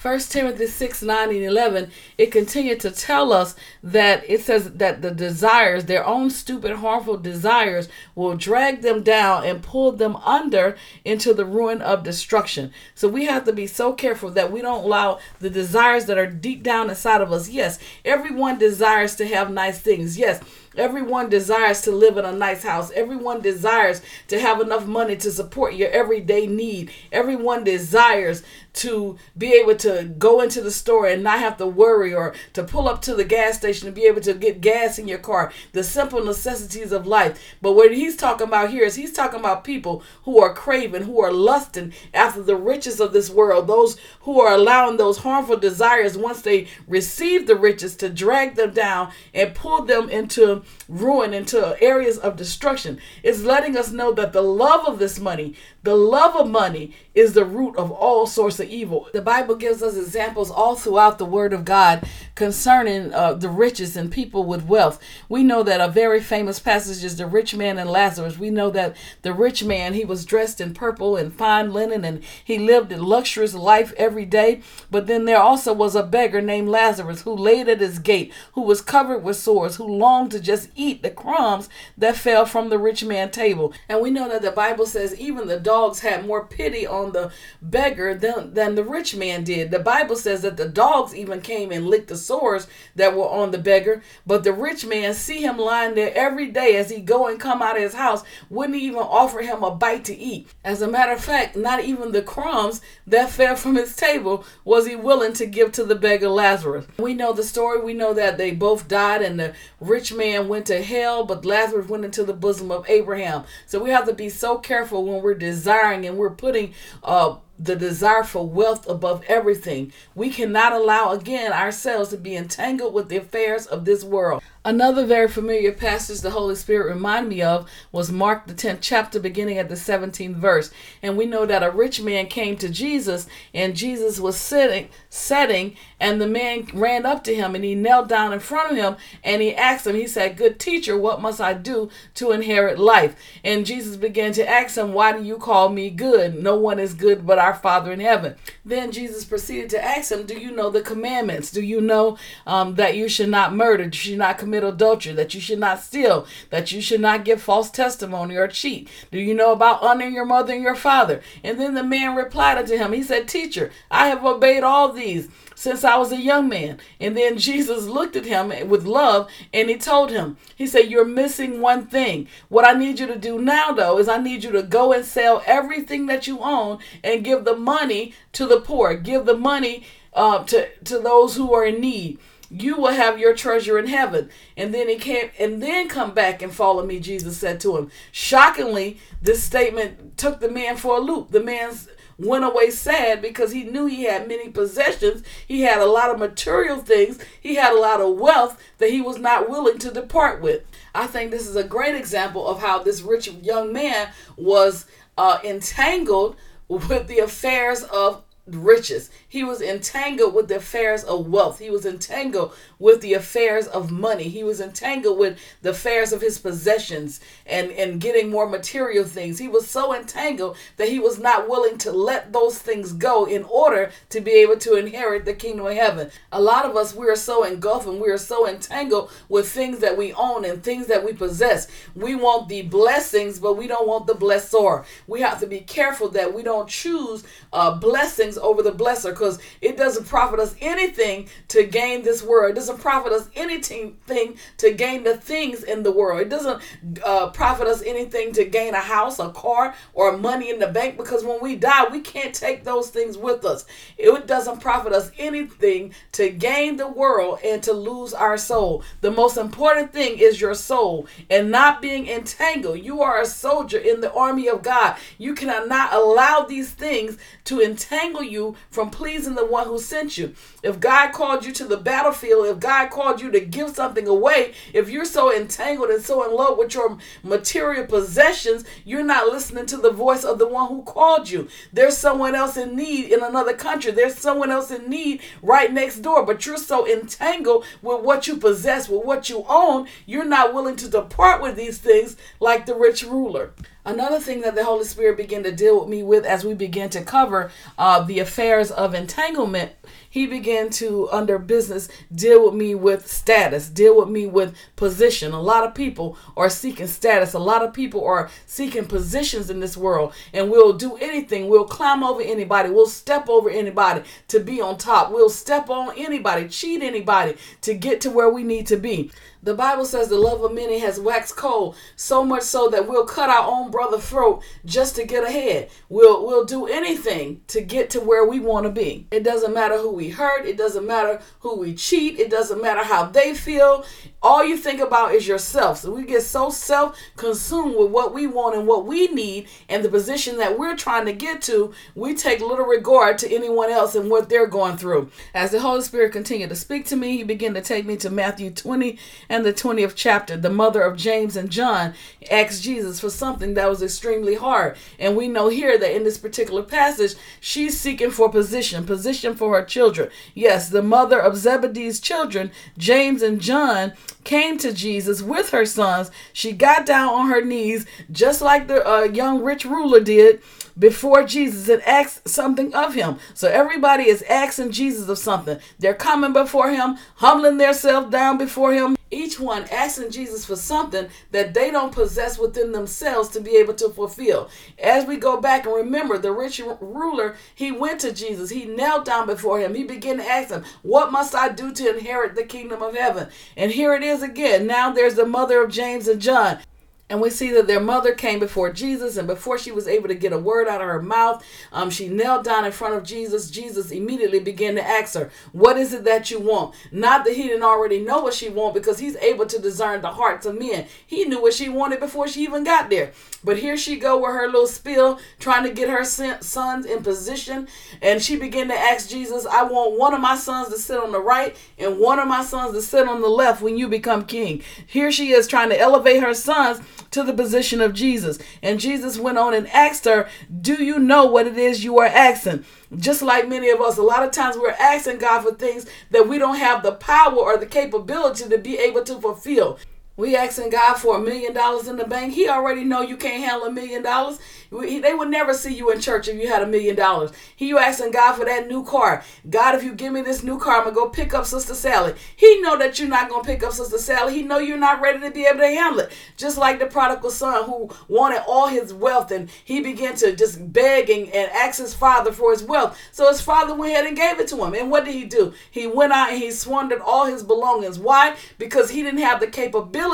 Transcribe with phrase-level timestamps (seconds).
[0.05, 5.01] 1 Timothy 6 9 and 11, it continued to tell us that it says that
[5.01, 10.77] the desires, their own stupid, harmful desires, will drag them down and pull them under
[11.03, 12.71] into the ruin of destruction.
[12.93, 16.27] So we have to be so careful that we don't allow the desires that are
[16.27, 17.49] deep down inside of us.
[17.49, 20.19] Yes, everyone desires to have nice things.
[20.19, 20.39] Yes,
[20.77, 22.91] Everyone desires to live in a nice house.
[22.91, 26.91] Everyone desires to have enough money to support your everyday need.
[27.11, 28.43] Everyone desires
[28.73, 32.61] to be able to go into the store and not have to worry or to
[32.61, 35.53] pull up to the gas station and be able to get gas in your car.
[35.71, 37.55] The simple necessities of life.
[37.61, 41.21] But what he's talking about here is he's talking about people who are craving, who
[41.21, 43.67] are lusting after the riches of this world.
[43.67, 48.71] Those who are allowing those harmful desires once they receive the riches to drag them
[48.71, 52.99] down and pull them into ruin, into areas of destruction.
[53.23, 55.55] It's letting us know that the love of this money,
[55.85, 59.07] the love of money, is the root of all sorts of evil.
[59.13, 63.95] The Bible gives us examples all throughout the Word of God concerning uh, the riches
[63.95, 64.99] and people with wealth.
[65.29, 68.37] We know that a very famous passage is the rich man and Lazarus.
[68.37, 72.21] We know that the rich man, he was dressed in purple and fine linen and
[72.43, 74.61] he lived a luxurious life every day.
[74.91, 78.61] But then there also was a beggar named Lazarus who laid at his gate, who
[78.61, 82.77] was covered with sores, who longed to just eat the crumbs that fell from the
[82.77, 83.73] rich man's table.
[83.87, 87.29] And we know that the Bible says even the dogs had more pity on the
[87.61, 89.71] beggar than, than the rich man did.
[89.71, 93.51] The Bible says that the dogs even came and licked the sores that were on
[93.51, 97.27] the beggar, but the rich man see him lying there every day as he go
[97.27, 100.47] and come out of his house, wouldn't even offer him a bite to eat.
[100.63, 104.87] As a matter of fact, not even the crumbs that fell from his table was
[104.87, 106.87] he willing to give to the beggar Lazarus.
[106.97, 107.81] We know the story.
[107.81, 111.89] We know that they both died and the rich man went to hell, but Lazarus
[111.89, 113.43] went into the bosom of Abraham.
[113.65, 115.64] So we have to be so careful when we're desiring
[116.05, 119.93] and we're putting uh the desire for wealth above everything.
[120.13, 124.43] We cannot allow again ourselves to be entangled with the affairs of this world.
[124.65, 129.19] Another very familiar passage the Holy Spirit reminded me of was Mark the 10th chapter,
[129.19, 130.71] beginning at the 17th verse.
[131.03, 135.77] And we know that a rich man came to Jesus, and Jesus was sitting, setting,
[135.99, 138.95] and the man ran up to him and he knelt down in front of him
[139.23, 143.15] and he asked him, he said, Good teacher, what must I do to inherit life?
[143.43, 146.41] And Jesus began to ask him, Why do you call me good?
[146.41, 148.35] No one is good but our Father in heaven.
[148.65, 151.51] Then Jesus proceeded to ask him, Do you know the commandments?
[151.51, 152.17] Do you know
[152.47, 155.81] um, that you should not murder, you should not commit adultery, that you should not
[155.81, 158.89] steal, that you should not give false testimony or cheat?
[159.11, 161.21] Do you know about honoring your mother and your father?
[161.43, 165.29] And then the man replied unto him, He said, Teacher, I have obeyed all these
[165.55, 166.79] since I was a young man.
[166.99, 171.05] And then Jesus looked at him with love and he told him, He said, You're
[171.05, 172.27] missing one thing.
[172.49, 175.05] What I need you to do now, though, is I need you to go and
[175.05, 179.83] sell everything that you own and give the money to the poor, give the money
[180.13, 184.29] uh, to, to those who are in need you will have your treasure in heaven.
[184.55, 187.91] And then he came and then come back and follow me, Jesus said to him.
[188.11, 191.31] Shockingly, this statement took the man for a loop.
[191.31, 195.23] The man's went away sad because he knew he had many possessions.
[195.47, 197.19] He had a lot of material things.
[197.41, 200.63] He had a lot of wealth that he was not willing to depart with.
[200.93, 204.85] I think this is a great example of how this rich young man was
[205.17, 206.37] uh, entangled
[206.67, 209.09] with the affairs of riches.
[209.27, 211.59] He was entangled with the affairs of wealth.
[211.59, 214.25] He was entangled with the affairs of money.
[214.25, 219.39] He was entangled with the affairs of his possessions and, and getting more material things.
[219.39, 223.43] He was so entangled that he was not willing to let those things go in
[223.45, 226.11] order to be able to inherit the kingdom of heaven.
[226.31, 229.79] A lot of us, we are so engulfed and we are so entangled with things
[229.79, 231.67] that we own and things that we possess.
[231.95, 234.85] We want the blessings, but we don't want the blessor.
[235.07, 239.11] We have to be careful that we don't choose uh, blessings blessings over the blesser
[239.11, 242.51] because it doesn't profit us anything to gain this world.
[242.51, 246.21] It doesn't profit us anything to gain the things in the world.
[246.21, 246.61] It doesn't
[247.03, 250.97] uh, profit us anything to gain a house, a car, or money in the bank
[250.97, 253.65] because when we die, we can't take those things with us.
[253.97, 258.83] It doesn't profit us anything to gain the world and to lose our soul.
[259.01, 262.79] The most important thing is your soul and not being entangled.
[262.79, 264.97] You are a soldier in the army of God.
[265.17, 270.33] You cannot allow these things to entangle you from pleasing the one who sent you.
[270.63, 274.53] If God called you to the battlefield, if God called you to give something away,
[274.73, 279.65] if you're so entangled and so in love with your material possessions, you're not listening
[279.67, 281.47] to the voice of the one who called you.
[281.71, 283.91] There's someone else in need in another country.
[283.91, 288.37] There's someone else in need right next door, but you're so entangled with what you
[288.37, 292.75] possess, with what you own, you're not willing to depart with these things like the
[292.75, 293.53] rich ruler.
[293.85, 296.89] Another thing that the Holy Spirit began to deal with me with as we began
[296.89, 299.73] to cover uh, the affairs of entanglement,
[300.09, 305.33] he began to, under business, deal with me with status, deal with me with position.
[305.33, 307.33] A lot of people are seeking status.
[307.33, 311.49] A lot of people are seeking positions in this world, and we'll do anything.
[311.49, 312.69] We'll climb over anybody.
[312.69, 315.11] We'll step over anybody to be on top.
[315.11, 319.11] We'll step on anybody, cheat anybody to get to where we need to be.
[319.45, 323.05] The Bible says the love of many has waxed cold, so much so that we'll
[323.05, 325.69] cut our own brother throat just to get ahead.
[325.87, 329.05] We'll we'll do anything to get to where we want to be.
[329.11, 332.83] It doesn't matter who we hurt, it doesn't matter who we cheat, it doesn't matter
[332.83, 333.85] how they feel.
[334.23, 335.77] All you think about is yourself.
[335.77, 339.89] So we get so self-consumed with what we want and what we need and the
[339.89, 344.09] position that we're trying to get to, we take little regard to anyone else and
[344.09, 345.11] what they're going through.
[345.35, 348.09] As the Holy Spirit continued to speak to me, he began to take me to
[348.09, 348.97] Matthew 20
[349.35, 351.93] and the 20th chapter, the mother of James and John
[352.31, 354.77] asked Jesus for something that was extremely hard.
[354.97, 359.53] And we know here that in this particular passage, she's seeking for position, position for
[359.55, 360.09] her children.
[360.33, 363.91] Yes, the mother of Zebedee's children, James and John,
[364.23, 366.11] came to Jesus with her sons.
[366.31, 370.41] She got down on her knees, just like the uh, young rich ruler did
[370.77, 373.17] before Jesus and asked something of him.
[373.33, 375.59] So everybody is asking Jesus of something.
[375.79, 381.07] They're coming before him, humbling themselves down before him, each one asking Jesus for something
[381.31, 384.49] that they don't possess within themselves to be able to fulfill.
[384.79, 388.49] As we go back and remember, the rich ruler, he went to Jesus.
[388.49, 389.75] He knelt down before him.
[389.75, 393.29] He began to ask him, What must I do to inherit the kingdom of heaven?
[393.55, 394.67] And here it is again.
[394.67, 396.59] Now there's the mother of James and John.
[397.07, 400.15] And we see that their mother came before Jesus, and before she was able to
[400.15, 403.51] get a word out of her mouth, um, she knelt down in front of Jesus.
[403.51, 406.73] Jesus immediately began to ask her, What is it that you want?
[406.91, 410.13] Not that he didn't already know what she wanted, because he's able to discern the
[410.13, 410.87] hearts of men.
[411.05, 413.11] He knew what she wanted before she even got there.
[413.43, 417.67] But here she go with her little spill, trying to get her sons in position.
[418.01, 421.11] And she began to ask Jesus, I want one of my sons to sit on
[421.11, 424.25] the right and one of my sons to sit on the left when you become
[424.25, 424.63] king.
[424.87, 428.37] Here she is trying to elevate her sons to the position of Jesus.
[428.61, 430.27] And Jesus went on and asked her,
[430.61, 432.65] Do you know what it is you are asking?
[432.95, 436.27] Just like many of us, a lot of times we're asking God for things that
[436.27, 439.79] we don't have the power or the capability to be able to fulfill.
[440.17, 442.33] We asking God for a million dollars in the bank.
[442.33, 444.39] He already know you can't handle a million dollars.
[444.71, 447.31] They would never see you in church if you had a million dollars.
[447.55, 449.23] He you asking God for that new car.
[449.49, 452.13] God, if you give me this new car, I'm gonna go pick up Sister Sally.
[452.35, 454.33] He know that you're not gonna pick up Sister Sally.
[454.33, 456.13] He know you're not ready to be able to handle it.
[456.37, 460.71] Just like the prodigal son who wanted all his wealth and he began to just
[460.71, 462.97] beg and, and ask his father for his wealth.
[463.11, 464.73] So his father went ahead and gave it to him.
[464.75, 465.53] And what did he do?
[465.69, 467.99] He went out and he squandered all his belongings.
[467.99, 468.37] Why?
[468.57, 470.04] Because he didn't have the capability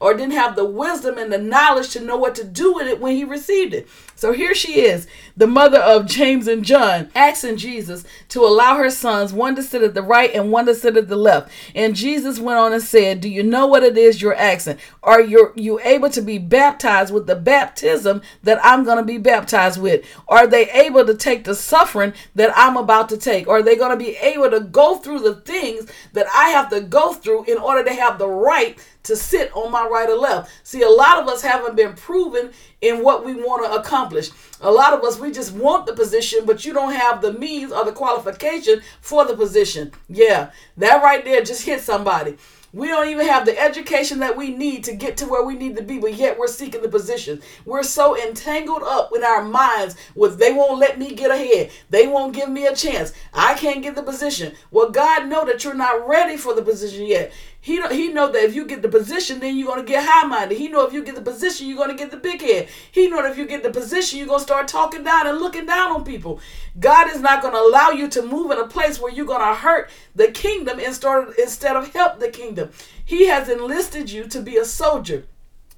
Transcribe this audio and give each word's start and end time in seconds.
or 0.00 0.14
didn't 0.14 0.32
have 0.32 0.56
the 0.56 0.64
wisdom 0.64 1.18
and 1.18 1.32
the 1.32 1.38
knowledge 1.38 1.90
to 1.90 2.00
know 2.00 2.16
what 2.16 2.34
to 2.34 2.44
do 2.44 2.74
with 2.74 2.86
it 2.86 3.00
when 3.00 3.16
he 3.16 3.24
received 3.24 3.74
it. 3.74 3.88
So 4.16 4.32
here 4.32 4.54
she 4.54 4.80
is, 4.80 5.08
the 5.36 5.46
mother 5.46 5.78
of 5.78 6.06
James 6.06 6.46
and 6.46 6.64
John, 6.64 7.10
asking 7.14 7.56
Jesus 7.56 8.04
to 8.28 8.44
allow 8.44 8.76
her 8.76 8.88
sons 8.88 9.32
one 9.32 9.56
to 9.56 9.62
sit 9.62 9.82
at 9.82 9.94
the 9.94 10.02
right 10.02 10.32
and 10.32 10.52
one 10.52 10.66
to 10.66 10.74
sit 10.74 10.96
at 10.96 11.08
the 11.08 11.16
left. 11.16 11.50
And 11.74 11.96
Jesus 11.96 12.38
went 12.38 12.58
on 12.58 12.72
and 12.72 12.82
said, 12.82 13.20
Do 13.20 13.28
you 13.28 13.42
know 13.42 13.66
what 13.66 13.82
it 13.82 13.98
is 13.98 14.22
you're 14.22 14.34
asking? 14.34 14.78
Are 15.02 15.20
you, 15.20 15.52
you 15.56 15.80
able 15.80 16.10
to 16.10 16.22
be 16.22 16.38
baptized 16.38 17.12
with 17.12 17.26
the 17.26 17.34
baptism 17.34 18.22
that 18.44 18.60
I'm 18.64 18.84
going 18.84 18.98
to 18.98 19.04
be 19.04 19.18
baptized 19.18 19.80
with? 19.80 20.06
Are 20.28 20.46
they 20.46 20.70
able 20.70 21.04
to 21.06 21.14
take 21.14 21.44
the 21.44 21.54
suffering 21.54 22.12
that 22.36 22.52
I'm 22.54 22.76
about 22.76 23.08
to 23.08 23.16
take? 23.16 23.48
Are 23.48 23.62
they 23.62 23.76
going 23.76 23.90
to 23.98 24.04
be 24.04 24.16
able 24.16 24.50
to 24.50 24.60
go 24.60 24.96
through 24.98 25.20
the 25.20 25.36
things 25.36 25.90
that 26.12 26.26
I 26.34 26.50
have 26.50 26.70
to 26.70 26.80
go 26.80 27.12
through 27.12 27.44
in 27.44 27.58
order 27.58 27.82
to 27.84 27.92
have 27.92 28.18
the 28.18 28.28
right 28.28 28.78
to 29.04 29.16
sit 29.16 29.54
on 29.54 29.70
my 29.70 29.86
right 29.86 30.08
or 30.08 30.16
left. 30.16 30.50
See, 30.62 30.82
a 30.82 30.88
lot 30.88 31.22
of 31.22 31.28
us 31.28 31.42
haven't 31.42 31.76
been 31.76 31.94
proven 31.94 32.50
in 32.80 33.02
what 33.02 33.24
we 33.24 33.34
want 33.34 33.64
to 33.64 33.78
accomplish. 33.78 34.30
A 34.60 34.70
lot 34.70 34.92
of 34.92 35.04
us, 35.04 35.18
we 35.18 35.30
just 35.30 35.52
want 35.52 35.86
the 35.86 35.92
position, 35.92 36.44
but 36.44 36.64
you 36.64 36.72
don't 36.72 36.94
have 36.94 37.20
the 37.20 37.32
means 37.32 37.72
or 37.72 37.84
the 37.84 37.92
qualification 37.92 38.80
for 39.00 39.24
the 39.24 39.36
position. 39.36 39.92
Yeah, 40.08 40.50
that 40.76 41.02
right 41.02 41.24
there 41.24 41.42
just 41.42 41.64
hit 41.64 41.80
somebody. 41.80 42.36
We 42.74 42.88
don't 42.88 43.08
even 43.08 43.26
have 43.26 43.46
the 43.46 43.56
education 43.56 44.18
that 44.18 44.36
we 44.36 44.50
need 44.50 44.82
to 44.84 44.96
get 44.96 45.16
to 45.18 45.26
where 45.26 45.44
we 45.44 45.54
need 45.54 45.76
to 45.76 45.82
be, 45.82 46.00
but 46.00 46.14
yet 46.14 46.36
we're 46.36 46.48
seeking 46.48 46.82
the 46.82 46.88
position. 46.88 47.40
We're 47.64 47.84
so 47.84 48.20
entangled 48.20 48.82
up 48.82 49.12
in 49.14 49.22
our 49.22 49.44
minds 49.44 49.94
with 50.16 50.40
they 50.40 50.52
won't 50.52 50.80
let 50.80 50.98
me 50.98 51.14
get 51.14 51.30
ahead. 51.30 51.70
They 51.90 52.08
won't 52.08 52.34
give 52.34 52.48
me 52.48 52.66
a 52.66 52.74
chance. 52.74 53.12
I 53.32 53.54
can't 53.54 53.80
get 53.80 53.94
the 53.94 54.02
position. 54.02 54.54
Well, 54.72 54.90
God 54.90 55.28
know 55.28 55.44
that 55.44 55.62
you're 55.62 55.72
not 55.72 56.08
ready 56.08 56.36
for 56.36 56.52
the 56.52 56.62
position 56.62 57.06
yet. 57.06 57.32
He 57.64 57.80
he 57.88 58.08
know 58.08 58.30
that 58.30 58.44
if 58.44 58.54
you 58.54 58.66
get 58.66 58.82
the 58.82 58.90
position, 58.90 59.40
then 59.40 59.56
you're 59.56 59.66
gonna 59.66 59.84
get 59.84 60.06
high 60.06 60.26
minded. 60.26 60.58
He 60.58 60.68
know 60.68 60.86
if 60.86 60.92
you 60.92 61.02
get 61.02 61.14
the 61.14 61.22
position, 61.22 61.66
you're 61.66 61.78
gonna 61.78 61.94
get 61.94 62.10
the 62.10 62.18
big 62.18 62.42
head. 62.42 62.68
He 62.92 63.08
know 63.08 63.22
that 63.22 63.30
if 63.30 63.38
you 63.38 63.46
get 63.46 63.62
the 63.62 63.70
position, 63.70 64.18
you're 64.18 64.28
gonna 64.28 64.42
start 64.42 64.68
talking 64.68 65.02
down 65.02 65.26
and 65.26 65.38
looking 65.38 65.64
down 65.64 65.90
on 65.90 66.04
people. 66.04 66.40
God 66.78 67.10
is 67.10 67.22
not 67.22 67.40
gonna 67.40 67.56
allow 67.56 67.88
you 67.88 68.06
to 68.08 68.20
move 68.20 68.50
in 68.50 68.58
a 68.58 68.66
place 68.66 69.00
where 69.00 69.10
you're 69.10 69.24
gonna 69.24 69.54
hurt 69.54 69.88
the 70.14 70.30
kingdom 70.30 70.78
instead 70.78 71.32
instead 71.38 71.74
of 71.74 71.90
help 71.94 72.20
the 72.20 72.28
kingdom. 72.28 72.68
He 73.02 73.28
has 73.28 73.48
enlisted 73.48 74.10
you 74.10 74.28
to 74.28 74.42
be 74.42 74.58
a 74.58 74.66
soldier. 74.66 75.24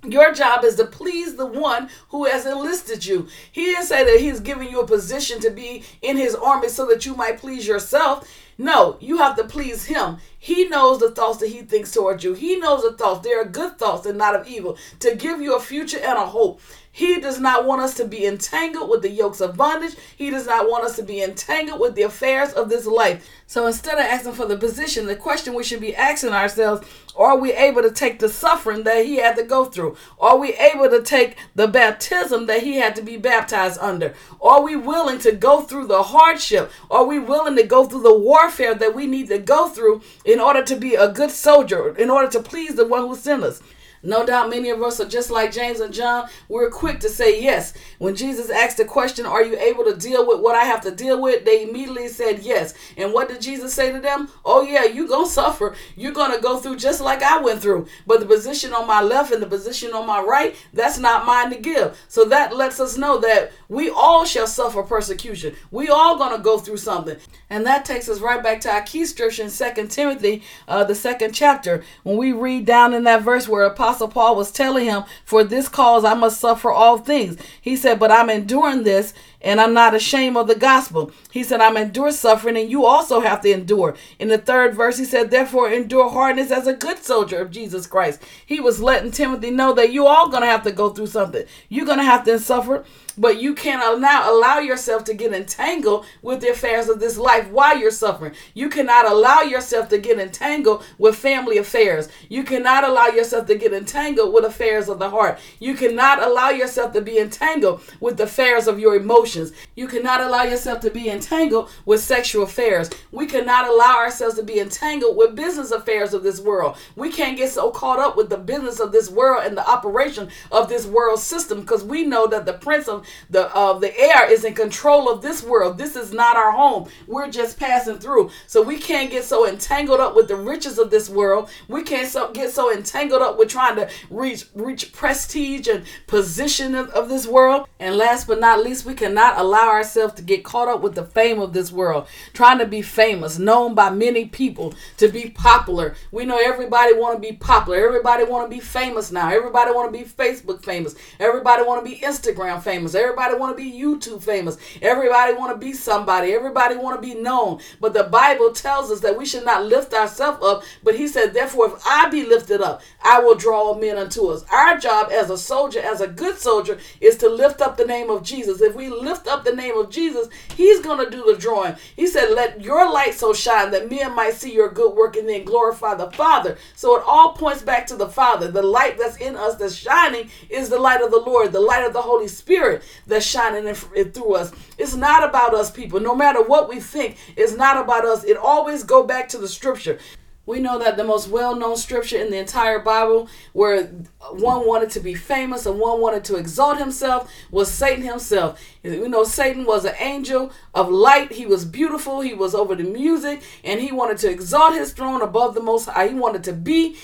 Your 0.02 0.32
job 0.32 0.64
is 0.64 0.74
to 0.76 0.86
please 0.86 1.36
the 1.36 1.46
one 1.46 1.88
who 2.08 2.24
has 2.24 2.46
enlisted 2.46 3.06
you. 3.06 3.28
He 3.52 3.66
didn't 3.66 3.86
say 3.86 4.02
that 4.02 4.20
he's 4.20 4.40
giving 4.40 4.68
you 4.68 4.80
a 4.80 4.86
position 4.86 5.38
to 5.40 5.50
be 5.50 5.84
in 6.02 6.16
his 6.16 6.34
army 6.34 6.68
so 6.68 6.84
that 6.86 7.06
you 7.06 7.14
might 7.14 7.38
please 7.38 7.66
yourself. 7.66 8.28
No, 8.58 8.96
you 9.00 9.18
have 9.18 9.36
to 9.36 9.44
please 9.44 9.84
him. 9.84 10.16
He 10.38 10.66
knows 10.66 10.98
the 10.98 11.10
thoughts 11.10 11.38
that 11.38 11.48
he 11.48 11.60
thinks 11.60 11.92
towards 11.92 12.24
you. 12.24 12.32
He 12.32 12.56
knows 12.56 12.82
the 12.82 12.92
thoughts. 12.92 13.20
They 13.26 13.34
are 13.34 13.44
good 13.44 13.78
thoughts 13.78 14.06
and 14.06 14.16
not 14.16 14.34
of 14.34 14.48
evil, 14.48 14.78
to 15.00 15.14
give 15.14 15.40
you 15.40 15.54
a 15.54 15.60
future 15.60 15.98
and 15.98 16.16
a 16.16 16.26
hope. 16.26 16.60
He 16.96 17.20
does 17.20 17.38
not 17.38 17.66
want 17.66 17.82
us 17.82 17.92
to 17.96 18.06
be 18.06 18.24
entangled 18.24 18.88
with 18.88 19.02
the 19.02 19.10
yokes 19.10 19.42
of 19.42 19.54
bondage. 19.54 19.96
He 20.16 20.30
does 20.30 20.46
not 20.46 20.66
want 20.66 20.82
us 20.82 20.96
to 20.96 21.02
be 21.02 21.20
entangled 21.20 21.78
with 21.78 21.94
the 21.94 22.04
affairs 22.04 22.54
of 22.54 22.70
this 22.70 22.86
life. 22.86 23.28
So 23.46 23.66
instead 23.66 23.98
of 23.98 24.06
asking 24.06 24.32
for 24.32 24.46
the 24.46 24.56
position, 24.56 25.04
the 25.04 25.14
question 25.14 25.52
we 25.52 25.62
should 25.62 25.82
be 25.82 25.94
asking 25.94 26.30
ourselves 26.30 26.88
are 27.14 27.36
we 27.36 27.52
able 27.52 27.82
to 27.82 27.90
take 27.90 28.18
the 28.18 28.30
suffering 28.30 28.84
that 28.84 29.04
he 29.04 29.16
had 29.16 29.36
to 29.36 29.42
go 29.42 29.66
through? 29.66 29.98
Are 30.18 30.38
we 30.38 30.54
able 30.54 30.88
to 30.88 31.02
take 31.02 31.36
the 31.54 31.68
baptism 31.68 32.46
that 32.46 32.62
he 32.62 32.76
had 32.76 32.96
to 32.96 33.02
be 33.02 33.18
baptized 33.18 33.78
under? 33.78 34.14
Are 34.40 34.62
we 34.62 34.74
willing 34.74 35.18
to 35.18 35.32
go 35.32 35.60
through 35.60 35.88
the 35.88 36.02
hardship? 36.02 36.72
Are 36.90 37.04
we 37.04 37.18
willing 37.18 37.56
to 37.56 37.62
go 37.62 37.84
through 37.84 38.04
the 38.04 38.18
warfare 38.18 38.74
that 38.74 38.94
we 38.94 39.06
need 39.06 39.28
to 39.28 39.38
go 39.38 39.68
through 39.68 40.00
in 40.24 40.40
order 40.40 40.62
to 40.62 40.76
be 40.76 40.94
a 40.94 41.12
good 41.12 41.30
soldier, 41.30 41.94
in 41.96 42.08
order 42.08 42.30
to 42.30 42.40
please 42.40 42.74
the 42.74 42.86
one 42.86 43.06
who 43.06 43.14
sent 43.14 43.42
us? 43.42 43.62
No 44.02 44.24
doubt 44.24 44.50
many 44.50 44.70
of 44.70 44.82
us 44.82 45.00
are 45.00 45.08
just 45.08 45.30
like 45.30 45.52
James 45.52 45.80
and 45.80 45.92
John. 45.92 46.28
We're 46.48 46.70
quick 46.70 47.00
to 47.00 47.08
say 47.08 47.42
yes. 47.42 47.74
When 47.98 48.14
Jesus 48.14 48.50
asked 48.50 48.76
the 48.76 48.84
question, 48.84 49.26
Are 49.26 49.42
you 49.42 49.58
able 49.58 49.84
to 49.84 49.96
deal 49.96 50.26
with 50.26 50.40
what 50.40 50.54
I 50.54 50.64
have 50.64 50.80
to 50.82 50.90
deal 50.90 51.20
with? 51.20 51.44
They 51.44 51.62
immediately 51.62 52.08
said 52.08 52.40
yes. 52.40 52.74
And 52.96 53.12
what 53.12 53.28
did 53.28 53.40
Jesus 53.40 53.74
say 53.74 53.92
to 53.92 54.00
them? 54.00 54.28
Oh, 54.44 54.62
yeah, 54.62 54.84
you're 54.84 55.08
going 55.08 55.24
to 55.26 55.30
suffer. 55.30 55.74
You're 55.96 56.12
going 56.12 56.32
to 56.34 56.40
go 56.40 56.58
through 56.58 56.76
just 56.76 57.00
like 57.00 57.22
I 57.22 57.40
went 57.40 57.60
through. 57.60 57.86
But 58.06 58.20
the 58.20 58.26
position 58.26 58.72
on 58.72 58.86
my 58.86 59.00
left 59.00 59.32
and 59.32 59.42
the 59.42 59.46
position 59.46 59.92
on 59.92 60.06
my 60.06 60.20
right, 60.20 60.54
that's 60.72 60.98
not 60.98 61.26
mine 61.26 61.50
to 61.50 61.58
give. 61.58 61.98
So 62.08 62.24
that 62.26 62.54
lets 62.54 62.80
us 62.80 62.96
know 62.96 63.18
that 63.20 63.52
we 63.68 63.90
all 63.90 64.24
shall 64.24 64.46
suffer 64.46 64.82
persecution. 64.82 65.54
We 65.70 65.88
all 65.88 66.16
going 66.16 66.36
to 66.36 66.42
go 66.42 66.58
through 66.58 66.76
something. 66.78 67.16
And 67.50 67.66
that 67.66 67.84
takes 67.84 68.08
us 68.08 68.20
right 68.20 68.42
back 68.42 68.60
to 68.62 68.70
our 68.70 68.82
key 68.82 69.04
scripture 69.04 69.42
in 69.42 69.50
2 69.50 69.88
Timothy, 69.88 70.42
uh, 70.68 70.84
the 70.84 70.94
second 70.94 71.32
chapter, 71.32 71.84
when 72.02 72.16
we 72.16 72.32
read 72.32 72.66
down 72.66 72.94
in 72.94 73.04
that 73.04 73.22
verse 73.22 73.48
where 73.48 73.64
Apostle 73.64 73.85
Apostle 73.86 74.08
Paul 74.08 74.34
was 74.34 74.50
telling 74.50 74.86
him, 74.86 75.04
For 75.24 75.44
this 75.44 75.68
cause 75.68 76.04
I 76.04 76.14
must 76.14 76.40
suffer 76.40 76.72
all 76.72 76.98
things. 76.98 77.40
He 77.60 77.76
said, 77.76 78.00
But 78.00 78.10
I'm 78.10 78.28
enduring 78.28 78.82
this 78.82 79.14
and 79.46 79.60
I'm 79.60 79.72
not 79.72 79.94
ashamed 79.94 80.36
of 80.36 80.48
the 80.48 80.56
gospel. 80.56 81.12
He 81.30 81.44
said, 81.44 81.60
I'm 81.60 81.76
endure 81.76 82.10
suffering, 82.10 82.56
and 82.56 82.68
you 82.68 82.84
also 82.84 83.20
have 83.20 83.40
to 83.42 83.52
endure. 83.52 83.94
In 84.18 84.26
the 84.26 84.38
third 84.38 84.74
verse, 84.74 84.98
he 84.98 85.04
said, 85.04 85.30
Therefore, 85.30 85.70
endure 85.70 86.10
hardness 86.10 86.50
as 86.50 86.66
a 86.66 86.74
good 86.74 86.98
soldier 86.98 87.38
of 87.38 87.52
Jesus 87.52 87.86
Christ. 87.86 88.20
He 88.44 88.58
was 88.58 88.82
letting 88.82 89.12
Timothy 89.12 89.52
know 89.52 89.72
that 89.74 89.92
you 89.92 90.04
all 90.04 90.28
gonna 90.28 90.46
have 90.46 90.64
to 90.64 90.72
go 90.72 90.90
through 90.90 91.06
something. 91.06 91.44
You're 91.68 91.86
gonna 91.86 92.02
have 92.02 92.24
to 92.24 92.40
suffer 92.40 92.84
but 93.18 93.40
you 93.40 93.54
cannot 93.54 94.00
now 94.00 94.30
allow 94.30 94.58
yourself 94.58 95.04
to 95.04 95.14
get 95.14 95.32
entangled 95.32 96.04
with 96.22 96.40
the 96.40 96.50
affairs 96.50 96.88
of 96.88 97.00
this 97.00 97.16
life 97.16 97.48
while 97.50 97.78
you're 97.78 97.90
suffering. 97.90 98.34
You 98.54 98.68
cannot 98.68 99.10
allow 99.10 99.40
yourself 99.40 99.88
to 99.90 99.98
get 99.98 100.18
entangled 100.18 100.84
with 100.98 101.16
family 101.16 101.56
affairs. 101.58 102.08
You 102.28 102.44
cannot 102.44 102.84
allow 102.84 103.06
yourself 103.06 103.46
to 103.46 103.54
get 103.54 103.72
entangled 103.72 104.34
with 104.34 104.44
affairs 104.44 104.88
of 104.88 104.98
the 104.98 105.10
heart. 105.10 105.38
You 105.58 105.74
cannot 105.74 106.22
allow 106.22 106.50
yourself 106.50 106.92
to 106.92 107.00
be 107.00 107.18
entangled 107.18 107.80
with 108.00 108.18
the 108.18 108.24
affairs 108.24 108.66
of 108.66 108.78
your 108.78 108.94
emotions. 108.94 109.35
You 109.74 109.86
cannot 109.86 110.20
allow 110.20 110.42
yourself 110.42 110.80
to 110.80 110.90
be 110.90 111.08
entangled 111.08 111.70
with 111.84 112.00
sexual 112.00 112.44
affairs. 112.44 112.90
We 113.12 113.26
cannot 113.26 113.68
allow 113.68 113.96
ourselves 113.96 114.36
to 114.36 114.42
be 114.42 114.58
entangled 114.60 115.16
with 115.16 115.34
business 115.36 115.70
affairs 115.70 116.14
of 116.14 116.22
this 116.22 116.40
world. 116.40 116.76
We 116.94 117.10
can't 117.10 117.36
get 117.36 117.50
so 117.50 117.70
caught 117.70 117.98
up 117.98 118.16
with 118.16 118.30
the 118.30 118.38
business 118.38 118.80
of 118.80 118.92
this 118.92 119.10
world 119.10 119.44
and 119.44 119.56
the 119.56 119.68
operation 119.68 120.28
of 120.50 120.68
this 120.68 120.86
world 120.86 121.20
system 121.20 121.60
because 121.60 121.84
we 121.84 122.04
know 122.04 122.26
that 122.26 122.46
the 122.46 122.52
prince 122.52 122.88
of 122.88 123.06
the 123.30 123.54
uh, 123.54 123.78
the 123.78 123.98
air 123.98 124.30
is 124.30 124.44
in 124.44 124.54
control 124.54 125.10
of 125.10 125.22
this 125.22 125.42
world. 125.42 125.78
This 125.78 125.96
is 125.96 126.12
not 126.12 126.36
our 126.36 126.52
home. 126.52 126.88
We're 127.06 127.30
just 127.30 127.58
passing 127.58 127.98
through. 127.98 128.30
So 128.46 128.62
we 128.62 128.78
can't 128.78 129.10
get 129.10 129.24
so 129.24 129.48
entangled 129.48 130.00
up 130.00 130.14
with 130.14 130.28
the 130.28 130.36
riches 130.36 130.78
of 130.78 130.90
this 130.90 131.08
world. 131.10 131.48
We 131.68 131.82
can't 131.82 132.08
so, 132.08 132.32
get 132.32 132.50
so 132.50 132.72
entangled 132.72 133.22
up 133.22 133.38
with 133.38 133.48
trying 133.48 133.76
to 133.76 133.90
reach 134.10 134.46
reach 134.54 134.92
prestige 134.92 135.68
and 135.68 135.84
position 136.06 136.74
of, 136.74 136.88
of 136.90 137.08
this 137.08 137.26
world. 137.26 137.66
And 137.78 137.96
last 137.96 138.26
but 138.26 138.40
not 138.40 138.62
least, 138.62 138.86
we 138.86 138.94
cannot 138.94 139.25
not 139.26 139.40
allow 139.40 139.68
ourselves 139.68 140.14
to 140.14 140.22
get 140.22 140.44
caught 140.44 140.68
up 140.68 140.80
with 140.80 140.94
the 140.94 141.04
fame 141.04 141.40
of 141.40 141.52
this 141.52 141.72
world, 141.72 142.06
trying 142.32 142.58
to 142.58 142.66
be 142.66 142.82
famous, 142.82 143.38
known 143.38 143.74
by 143.74 143.90
many 143.90 144.26
people, 144.26 144.72
to 144.96 145.08
be 145.08 145.30
popular. 145.30 145.96
We 146.12 146.24
know 146.24 146.38
everybody 146.38 146.94
want 146.94 147.20
to 147.20 147.28
be 147.28 147.36
popular. 147.36 147.78
Everybody 147.78 148.24
want 148.24 148.48
to 148.48 148.56
be 148.56 148.60
famous 148.60 149.10
now. 149.10 149.30
Everybody 149.30 149.72
want 149.72 149.92
to 149.92 149.98
be 149.98 150.04
Facebook 150.04 150.64
famous. 150.64 150.94
Everybody 151.18 151.62
want 151.64 151.84
to 151.84 151.90
be 151.90 151.98
Instagram 152.00 152.62
famous. 152.62 152.94
Everybody 152.94 153.34
want 153.34 153.56
to 153.56 153.62
be 153.62 153.72
YouTube 153.72 154.22
famous. 154.22 154.58
Everybody 154.80 155.34
want 155.34 155.52
to 155.52 155.58
be 155.58 155.72
somebody. 155.72 156.32
Everybody 156.32 156.76
want 156.76 157.00
to 157.00 157.06
be 157.06 157.14
known. 157.14 157.60
But 157.80 157.94
the 157.94 158.04
Bible 158.04 158.52
tells 158.52 158.90
us 158.90 159.00
that 159.00 159.18
we 159.18 159.26
should 159.26 159.44
not 159.44 159.64
lift 159.64 159.92
ourselves 159.92 160.42
up. 160.42 160.62
But 160.84 160.94
he 160.94 161.08
said, 161.08 161.34
therefore, 161.34 161.66
if 161.66 161.82
I 161.86 162.08
be 162.08 162.24
lifted 162.24 162.60
up, 162.60 162.82
I 163.02 163.18
will 163.20 163.34
draw 163.34 163.74
men 163.74 163.98
unto 163.98 164.28
us. 164.28 164.44
Our 164.52 164.78
job 164.78 165.10
as 165.10 165.30
a 165.30 165.38
soldier, 165.38 165.80
as 165.80 166.00
a 166.00 166.06
good 166.06 166.38
soldier, 166.38 166.78
is 167.00 167.16
to 167.18 167.28
lift 167.28 167.60
up 167.60 167.76
the 167.76 167.84
name 167.84 168.10
of 168.10 168.22
Jesus. 168.22 168.60
If 168.60 168.74
we 168.76 168.88
lift 169.06 169.26
up 169.26 169.44
the 169.44 169.54
name 169.54 169.78
of 169.78 169.88
Jesus, 169.88 170.28
he's 170.54 170.80
going 170.80 171.02
to 171.02 171.10
do 171.10 171.24
the 171.24 171.38
drawing. 171.38 171.76
He 171.94 172.06
said, 172.06 172.32
let 172.32 172.60
your 172.60 172.92
light 172.92 173.14
so 173.14 173.32
shine 173.32 173.70
that 173.70 173.90
men 173.90 174.14
might 174.14 174.34
see 174.34 174.52
your 174.52 174.68
good 174.68 174.94
work 174.94 175.16
and 175.16 175.28
then 175.28 175.44
glorify 175.44 175.94
the 175.94 176.10
Father. 176.10 176.58
So 176.74 176.96
it 176.96 177.04
all 177.06 177.32
points 177.32 177.62
back 177.62 177.86
to 177.86 177.96
the 177.96 178.08
Father. 178.08 178.50
The 178.50 178.62
light 178.62 178.98
that's 178.98 179.16
in 179.16 179.36
us 179.36 179.54
that's 179.54 179.74
shining 179.74 180.30
is 180.50 180.68
the 180.68 180.78
light 180.78 181.00
of 181.00 181.10
the 181.10 181.20
Lord, 181.20 181.52
the 181.52 181.60
light 181.60 181.84
of 181.84 181.92
the 181.92 182.02
Holy 182.02 182.28
Spirit 182.28 182.82
that's 183.06 183.24
shining 183.24 183.66
in, 183.66 183.76
in 183.94 184.12
through 184.12 184.34
us. 184.34 184.52
It's 184.76 184.94
not 184.94 185.26
about 185.26 185.54
us 185.54 185.70
people. 185.70 186.00
No 186.00 186.14
matter 186.14 186.42
what 186.42 186.68
we 186.68 186.80
think, 186.80 187.16
it's 187.36 187.56
not 187.56 187.82
about 187.82 188.04
us. 188.04 188.24
It 188.24 188.36
always 188.36 188.82
go 188.82 189.04
back 189.04 189.28
to 189.30 189.38
the 189.38 189.48
scripture. 189.48 189.98
We 190.46 190.60
know 190.60 190.78
that 190.78 190.96
the 190.96 191.04
most 191.04 191.28
well 191.28 191.56
known 191.56 191.76
scripture 191.76 192.18
in 192.18 192.30
the 192.30 192.38
entire 192.38 192.78
Bible, 192.78 193.28
where 193.52 193.84
one 194.30 194.66
wanted 194.66 194.90
to 194.90 195.00
be 195.00 195.14
famous 195.14 195.66
and 195.66 195.80
one 195.80 196.00
wanted 196.00 196.24
to 196.24 196.36
exalt 196.36 196.78
himself, 196.78 197.30
was 197.50 197.70
Satan 197.70 198.04
himself. 198.04 198.60
We 198.84 199.08
know 199.08 199.24
Satan 199.24 199.64
was 199.64 199.84
an 199.84 199.94
angel 199.98 200.52
of 200.72 200.88
light. 200.88 201.32
He 201.32 201.46
was 201.46 201.64
beautiful. 201.64 202.20
He 202.20 202.32
was 202.32 202.54
over 202.54 202.76
the 202.76 202.84
music 202.84 203.42
and 203.64 203.80
he 203.80 203.90
wanted 203.90 204.18
to 204.18 204.30
exalt 204.30 204.74
his 204.74 204.92
throne 204.92 205.20
above 205.20 205.54
the 205.54 205.62
Most 205.62 205.86
High. 205.86 206.08
He 206.08 206.14
wanted 206.14 206.44
to 206.44 206.52
be 206.52 206.96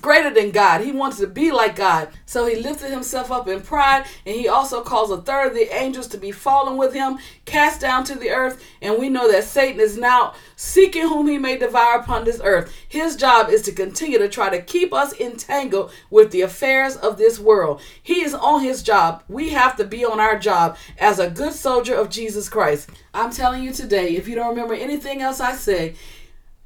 greater 0.00 0.30
than 0.32 0.50
God. 0.50 0.80
He 0.80 0.92
wants 0.92 1.18
to 1.18 1.26
be 1.26 1.52
like 1.52 1.76
God. 1.76 2.08
So 2.26 2.46
he 2.46 2.56
lifted 2.56 2.90
himself 2.90 3.30
up 3.30 3.48
in 3.48 3.60
pride, 3.60 4.06
and 4.26 4.34
he 4.34 4.48
also 4.48 4.82
caused 4.82 5.12
a 5.12 5.18
third 5.18 5.48
of 5.48 5.54
the 5.54 5.74
angels 5.74 6.08
to 6.08 6.18
be 6.18 6.32
fallen 6.32 6.76
with 6.76 6.92
him, 6.92 7.18
cast 7.44 7.80
down 7.80 8.04
to 8.04 8.14
the 8.14 8.30
earth. 8.30 8.64
And 8.82 8.98
we 8.98 9.08
know 9.08 9.30
that 9.30 9.44
Satan 9.44 9.80
is 9.80 9.96
now 9.96 10.34
seeking 10.56 11.08
whom 11.08 11.28
he 11.28 11.38
may 11.38 11.56
devour 11.56 12.00
upon 12.00 12.24
this 12.24 12.40
earth. 12.42 12.74
His 12.88 13.16
job 13.16 13.48
is 13.48 13.62
to 13.62 13.72
continue 13.72 14.18
to 14.18 14.28
try 14.28 14.50
to 14.50 14.62
keep 14.62 14.92
us 14.92 15.18
entangled 15.20 15.92
with 16.10 16.30
the 16.30 16.42
affairs 16.42 16.96
of 16.96 17.16
this 17.16 17.38
world. 17.38 17.80
He 18.02 18.22
is 18.22 18.34
on 18.34 18.62
his 18.62 18.82
job. 18.82 19.22
We 19.28 19.50
have 19.50 19.76
to 19.76 19.84
be 19.84 20.04
on 20.04 20.20
our 20.20 20.38
job 20.38 20.76
as 20.98 21.18
a 21.18 21.30
good 21.30 21.52
soldier 21.52 21.94
of 21.94 22.10
Jesus 22.10 22.48
Christ. 22.48 22.90
I'm 23.14 23.30
telling 23.30 23.62
you 23.62 23.72
today, 23.72 24.16
if 24.16 24.28
you 24.28 24.34
don't 24.34 24.50
remember 24.50 24.74
anything 24.74 25.20
else 25.20 25.40
I 25.40 25.52
say, 25.52 25.94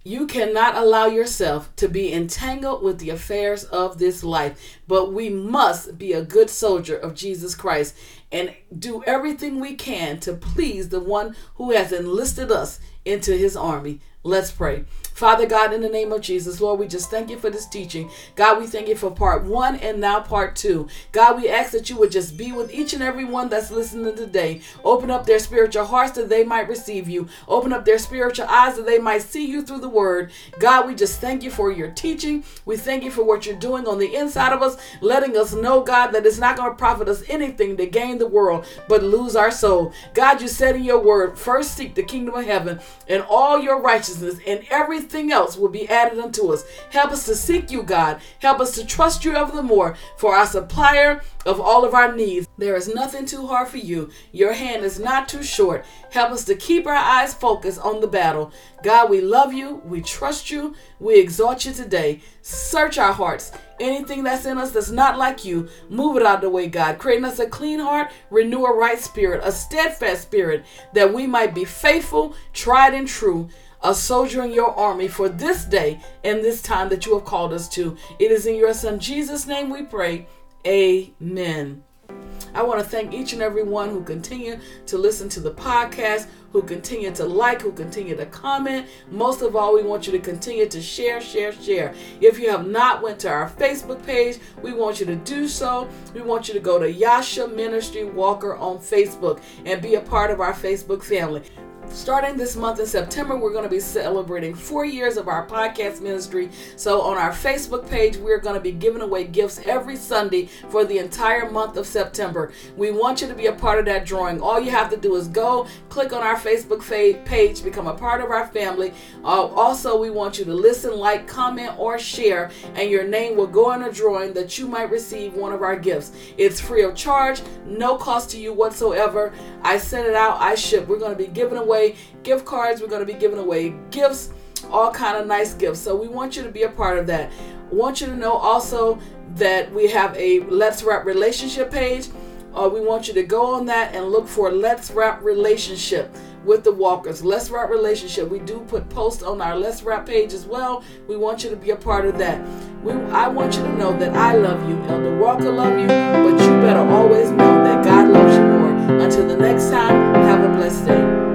you 0.04 0.26
cannot 0.26 0.76
allow 0.76 1.06
yourself 1.06 1.74
to 1.76 1.88
be 1.88 2.12
entangled 2.12 2.82
with 2.82 2.98
the 2.98 3.08
affairs 3.08 3.64
of 3.64 3.98
this 3.98 4.22
life, 4.22 4.78
but 4.86 5.12
we 5.12 5.30
must 5.30 5.96
be 5.96 6.12
a 6.12 6.22
good 6.22 6.50
soldier 6.50 6.96
of 6.96 7.14
Jesus 7.14 7.54
Christ 7.54 7.96
and 8.30 8.54
do 8.78 9.02
everything 9.04 9.60
we 9.60 9.74
can 9.74 10.20
to 10.20 10.34
please 10.34 10.90
the 10.90 11.00
one 11.00 11.34
who 11.54 11.72
has 11.72 11.90
enlisted 11.90 12.52
us 12.52 12.80
into 13.06 13.32
his 13.32 13.56
army. 13.56 14.00
Let's 14.22 14.50
pray. 14.50 14.84
Father 15.14 15.46
God, 15.46 15.72
in 15.72 15.81
the 15.81 15.88
name 15.88 16.12
of 16.12 16.22
Jesus, 16.22 16.61
Lord, 16.61 16.81
we 16.81 16.88
just 16.88 17.09
thank 17.09 17.31
you 17.31 17.38
for 17.38 17.48
this 17.48 17.66
teaching. 17.66 18.11
God, 18.35 18.59
we 18.59 18.66
thank 18.66 18.88
you 18.88 18.96
for 18.96 19.12
part 19.12 19.44
one 19.44 19.77
and 19.77 20.00
now 20.00 20.18
part 20.18 20.57
two. 20.57 20.88
God, 21.12 21.40
we 21.40 21.48
ask 21.48 21.70
that 21.70 21.88
you 21.88 21.96
would 21.98 22.11
just 22.11 22.37
be 22.37 22.50
with 22.50 22.74
each 22.74 22.94
and 22.94 23.03
every 23.03 23.24
one 23.24 23.48
that's 23.48 23.70
listening 23.70 24.16
today. 24.16 24.61
Open 24.85 25.12
up 25.12 25.24
their 25.24 25.38
spiritual 25.38 25.85
hearts 25.85 26.12
that 26.16 26.29
they 26.29 26.42
might 26.42 26.68
receive 26.68 27.09
you. 27.09 27.29
Open 27.46 27.72
up 27.72 27.85
their 27.85 27.98
spiritual 27.98 28.46
eyes 28.46 28.74
that 28.74 28.87
they 28.87 28.98
might 28.98 29.22
see 29.22 29.46
you 29.46 29.62
through 29.62 29.81
the 29.81 29.88
word. 29.88 30.33
God, 30.59 30.88
we 30.88 30.96
just 30.96 31.20
thank 31.20 31.44
you 31.44 31.50
for 31.50 31.70
your 31.70 31.92
teaching. 31.92 32.42
We 32.64 32.77
thank 32.77 33.05
you 33.05 33.12
for 33.12 33.22
what 33.22 33.46
you're 33.46 33.55
doing 33.55 33.87
on 33.87 33.98
the 33.98 34.16
inside 34.16 34.53
of 34.53 34.62
us, 34.62 34.77
letting 35.00 35.37
us 35.37 35.55
know, 35.55 35.81
God, 35.81 36.09
that 36.09 36.27
it's 36.27 36.38
not 36.38 36.57
going 36.57 36.72
to 36.72 36.77
profit 36.77 37.09
us 37.09 37.22
anything 37.29 37.77
to 37.77 37.87
gain 37.87 38.18
the 38.18 38.27
world, 38.27 38.66
but 38.88 39.05
lose 39.05 39.37
our 39.37 39.53
soul. 39.53 39.92
God, 40.12 40.42
you 40.42 40.48
said 40.48 40.74
in 40.74 40.83
your 40.83 40.98
word, 40.98 41.38
first 41.38 41.77
seek 41.77 41.94
the 41.94 42.03
kingdom 42.03 42.35
of 42.35 42.46
heaven 42.46 42.81
and 43.07 43.22
all 43.29 43.61
your 43.61 43.81
righteousness 43.81 44.40
and 44.44 44.66
everything 44.70 45.03
everything 45.04 45.32
else 45.32 45.58
will 45.58 45.68
be 45.68 45.86
added 45.88 46.18
unto 46.18 46.50
us. 46.50 46.64
Help 46.90 47.12
us 47.12 47.26
to 47.26 47.34
seek 47.34 47.70
you, 47.70 47.82
God. 47.82 48.20
Help 48.38 48.58
us 48.58 48.74
to 48.74 48.86
trust 48.86 49.22
you 49.22 49.34
ever 49.34 49.52
the 49.52 49.62
more 49.62 49.96
for 50.16 50.34
our 50.34 50.46
supplier 50.46 51.20
of 51.44 51.60
all 51.60 51.84
of 51.84 51.92
our 51.92 52.16
needs. 52.16 52.48
There 52.56 52.74
is 52.74 52.88
nothing 52.88 53.26
too 53.26 53.46
hard 53.46 53.68
for 53.68 53.76
you. 53.76 54.10
Your 54.32 54.54
hand 54.54 54.82
is 54.82 54.98
not 54.98 55.28
too 55.28 55.42
short. 55.42 55.84
Help 56.10 56.30
us 56.30 56.44
to 56.46 56.54
keep 56.54 56.86
our 56.86 56.94
eyes 56.94 57.34
focused 57.34 57.80
on 57.80 58.00
the 58.00 58.06
battle. 58.06 58.50
God, 58.82 59.10
we 59.10 59.20
love 59.20 59.52
you. 59.52 59.82
We 59.84 60.00
trust 60.00 60.50
you. 60.50 60.74
We 61.00 61.20
exalt 61.20 61.66
you 61.66 61.72
today. 61.72 62.20
Search 62.40 62.96
our 62.96 63.12
hearts. 63.12 63.52
Anything 63.80 64.22
that's 64.22 64.46
in 64.46 64.56
us 64.56 64.70
that's 64.70 64.90
not 64.90 65.18
like 65.18 65.44
you, 65.44 65.68
move 65.88 66.16
it 66.16 66.22
out 66.22 66.36
of 66.36 66.40
the 66.42 66.50
way, 66.50 66.68
God. 66.68 66.98
Creating 66.98 67.24
us 67.24 67.40
a 67.40 67.46
clean 67.46 67.80
heart, 67.80 68.12
renew 68.30 68.64
a 68.64 68.76
right 68.76 68.98
spirit, 68.98 69.40
a 69.42 69.50
steadfast 69.50 70.22
spirit, 70.22 70.64
that 70.92 71.12
we 71.12 71.26
might 71.26 71.54
be 71.54 71.64
faithful, 71.64 72.36
tried, 72.52 72.94
and 72.94 73.08
true 73.08 73.48
a 73.85 73.94
soldier 73.94 74.42
in 74.42 74.53
your 74.53 74.75
army 74.75 75.07
for 75.07 75.29
this 75.29 75.64
day 75.64 76.01
and 76.25 76.42
this 76.42 76.62
time 76.62 76.88
that 76.88 77.05
you 77.05 77.14
have 77.14 77.27
called 77.27 77.53
us 77.53 77.68
to. 77.68 77.97
It 78.18 78.33
is 78.33 78.47
in 78.47 78.57
your 78.57 78.73
Son 78.73 78.99
Jesus' 78.99 79.47
name 79.47 79.68
we 79.68 79.83
pray. 79.83 80.27
Amen. 80.66 81.85
I 82.55 82.62
want 82.62 82.81
to 82.81 82.87
thank 82.87 83.12
each 83.12 83.33
and 83.33 83.42
every 83.42 83.64
one 83.64 83.90
who 83.90 84.03
continue 84.03 84.59
to 84.87 84.97
listen 84.97 85.29
to 85.31 85.40
the 85.40 85.51
podcast, 85.51 86.29
who 86.53 86.62
continue 86.62 87.11
to 87.11 87.25
like, 87.25 87.61
who 87.61 87.73
continue 87.73 88.16
to 88.16 88.27
comment. 88.27 88.87
Most 89.11 89.42
of 89.42 89.57
all, 89.57 89.75
we 89.75 89.83
want 89.83 90.07
you 90.07 90.12
to 90.12 90.20
continue 90.20 90.68
to 90.68 90.81
share, 90.81 91.20
share, 91.20 91.53
share. 91.53 91.94
If 92.20 92.38
you 92.38 92.51
have 92.51 92.66
not 92.66 93.03
went 93.03 93.18
to 93.20 93.29
our 93.29 93.51
Facebook 93.51 94.05
page, 94.07 94.38
we 94.62 94.73
want 94.73 95.01
you 95.01 95.07
to 95.07 95.16
do 95.16 95.49
so. 95.49 95.88
We 96.14 96.20
want 96.23 96.47
you 96.47 96.55
to 96.55 96.61
go 96.61 96.79
to 96.79 96.90
Yasha 96.90 97.49
Ministry 97.49 98.05
Walker 98.05 98.55
on 98.57 98.79
Facebook 98.79 99.42
and 99.66 99.83
be 99.83 99.97
a 99.97 100.01
part 100.01 100.31
of 100.31 100.40
our 100.40 100.55
Facebook 100.55 101.03
family. 101.03 101.42
Starting 101.90 102.37
this 102.37 102.57
month 102.57 102.81
in 102.81 102.87
September, 102.87 103.37
we're 103.37 103.53
going 103.53 103.64
to 103.64 103.70
be 103.70 103.79
celebrating 103.79 104.55
four 104.55 104.85
years 104.85 105.16
of 105.16 105.29
our 105.29 105.47
podcast 105.47 106.01
ministry. 106.01 106.51
So, 106.77 107.01
on 107.01 107.16
our 107.16 107.31
Facebook 107.31 107.88
page, 107.88 108.16
we're 108.16 108.40
going 108.40 108.57
to 108.57 108.61
be 108.61 108.73
giving 108.73 109.03
away 109.03 109.25
gifts 109.25 109.61
every 109.64 109.97
Sunday 109.97 110.47
for 110.70 110.85
the 110.85 110.99
entire 110.99 111.51
month 111.51 111.77
of 111.77 111.87
September. 111.87 112.53
We 112.77 112.90
want 112.90 113.20
you 113.20 113.29
to 113.29 113.35
be 113.35 113.47
a 113.47 113.53
part 113.53 113.79
of 113.79 113.85
that 113.85 114.07
drawing. 114.07 114.40
All 114.40 114.61
you 114.61 114.70
have 114.70 114.90
to 114.90 114.97
do 114.97 115.14
is 115.14 115.29
go 115.29 115.68
click 115.88 116.12
on 116.12 116.23
our 116.23 116.37
Facebook 116.37 116.85
page, 117.25 117.62
become 117.62 117.87
a 117.87 117.94
part 117.94 118.20
of 118.20 118.31
our 118.31 118.49
family. 118.49 118.92
Uh, 119.23 119.47
also, 119.47 119.99
we 119.99 120.11
want 120.11 120.38
you 120.38 120.44
to 120.47 120.55
listen, 120.55 120.97
like, 120.97 121.29
comment, 121.29 121.79
or 121.79 121.99
share, 121.99 122.51
and 122.75 122.90
your 122.90 123.05
name 123.05 123.37
will 123.37 123.47
go 123.47 123.73
in 123.73 123.83
a 123.83 123.92
drawing 123.92 124.33
that 124.33 124.59
you 124.59 124.66
might 124.66 124.90
receive 124.90 125.35
one 125.35 125.53
of 125.53 125.62
our 125.62 125.77
gifts. 125.77 126.12
It's 126.38 126.61
free 126.61 126.83
of 126.83 126.94
charge, 126.94 127.42
no 127.66 127.97
cost 127.97 128.31
to 128.31 128.40
you 128.40 128.53
whatsoever. 128.53 129.33
I 129.62 129.79
send 129.79 130.07
it 130.07 130.14
out, 130.14 130.40
I 130.40 130.55
ship. 130.57 130.88
We're 130.88 130.99
going 130.99 131.16
to 131.16 131.18
be 131.18 131.29
giving 131.29 131.57
away 131.57 131.73
away 131.74 131.96
gift 132.22 132.44
cards. 132.44 132.80
We're 132.80 132.88
going 132.88 133.06
to 133.06 133.12
be 133.12 133.18
giving 133.18 133.38
away 133.38 133.74
gifts, 133.90 134.30
all 134.70 134.90
kind 134.90 135.16
of 135.16 135.26
nice 135.26 135.54
gifts. 135.54 135.80
So 135.80 135.96
we 135.96 136.08
want 136.08 136.37
you 136.37 136.42
to 136.42 136.50
be 136.50 136.62
a 136.62 136.70
part 136.70 136.98
of 136.98 137.06
that. 137.08 137.30
Want 137.70 138.00
you 138.00 138.06
to 138.06 138.16
know 138.16 138.32
also 138.32 138.98
that 139.37 139.72
we 139.72 139.88
have 139.88 140.16
a 140.16 140.40
Let's 140.40 140.82
Wrap 140.82 141.04
relationship 141.04 141.70
page. 141.70 142.08
Uh, 142.54 142.68
we 142.72 142.80
want 142.80 143.08
you 143.08 143.14
to 143.14 143.24
go 143.24 143.46
on 143.46 143.66
that 143.66 143.94
and 143.94 144.06
look 144.06 144.28
for 144.28 144.52
Let's 144.52 144.92
Wrap 144.92 145.22
relationship 145.22 146.14
with 146.44 146.62
the 146.62 146.70
walkers. 146.70 147.24
Let's 147.24 147.50
Wrap 147.50 147.68
relationship. 147.68 148.28
We 148.28 148.38
do 148.38 148.60
put 148.68 148.88
posts 148.88 149.24
on 149.24 149.40
our 149.40 149.56
Let's 149.56 149.82
Wrap 149.82 150.06
page 150.06 150.32
as 150.32 150.46
well. 150.46 150.84
We 151.08 151.16
want 151.16 151.42
you 151.42 151.50
to 151.50 151.56
be 151.56 151.70
a 151.70 151.76
part 151.76 152.06
of 152.06 152.16
that. 152.18 152.46
We, 152.84 152.92
I 152.92 153.26
want 153.26 153.56
you 153.56 153.62
to 153.62 153.72
know 153.76 153.98
that 153.98 154.14
I 154.14 154.37
love 154.37 154.68
you. 154.68 154.76
Elder 154.84 155.18
Walker 155.18 155.50
love 155.50 155.76
you, 155.80 155.88
but 155.88 156.40
you 156.40 156.50
better 156.60 156.87
always 156.90 157.30
know 157.30 157.64
that 157.64 157.82
God 157.84 158.08
loves 158.08 158.37
you 158.37 158.42
more. 158.42 159.00
Until 159.00 159.26
the 159.26 159.37
next 159.37 159.70
time, 159.70 160.14
have 160.14 160.44
a 160.44 160.54
blessed 160.54 160.87
day. 160.87 161.34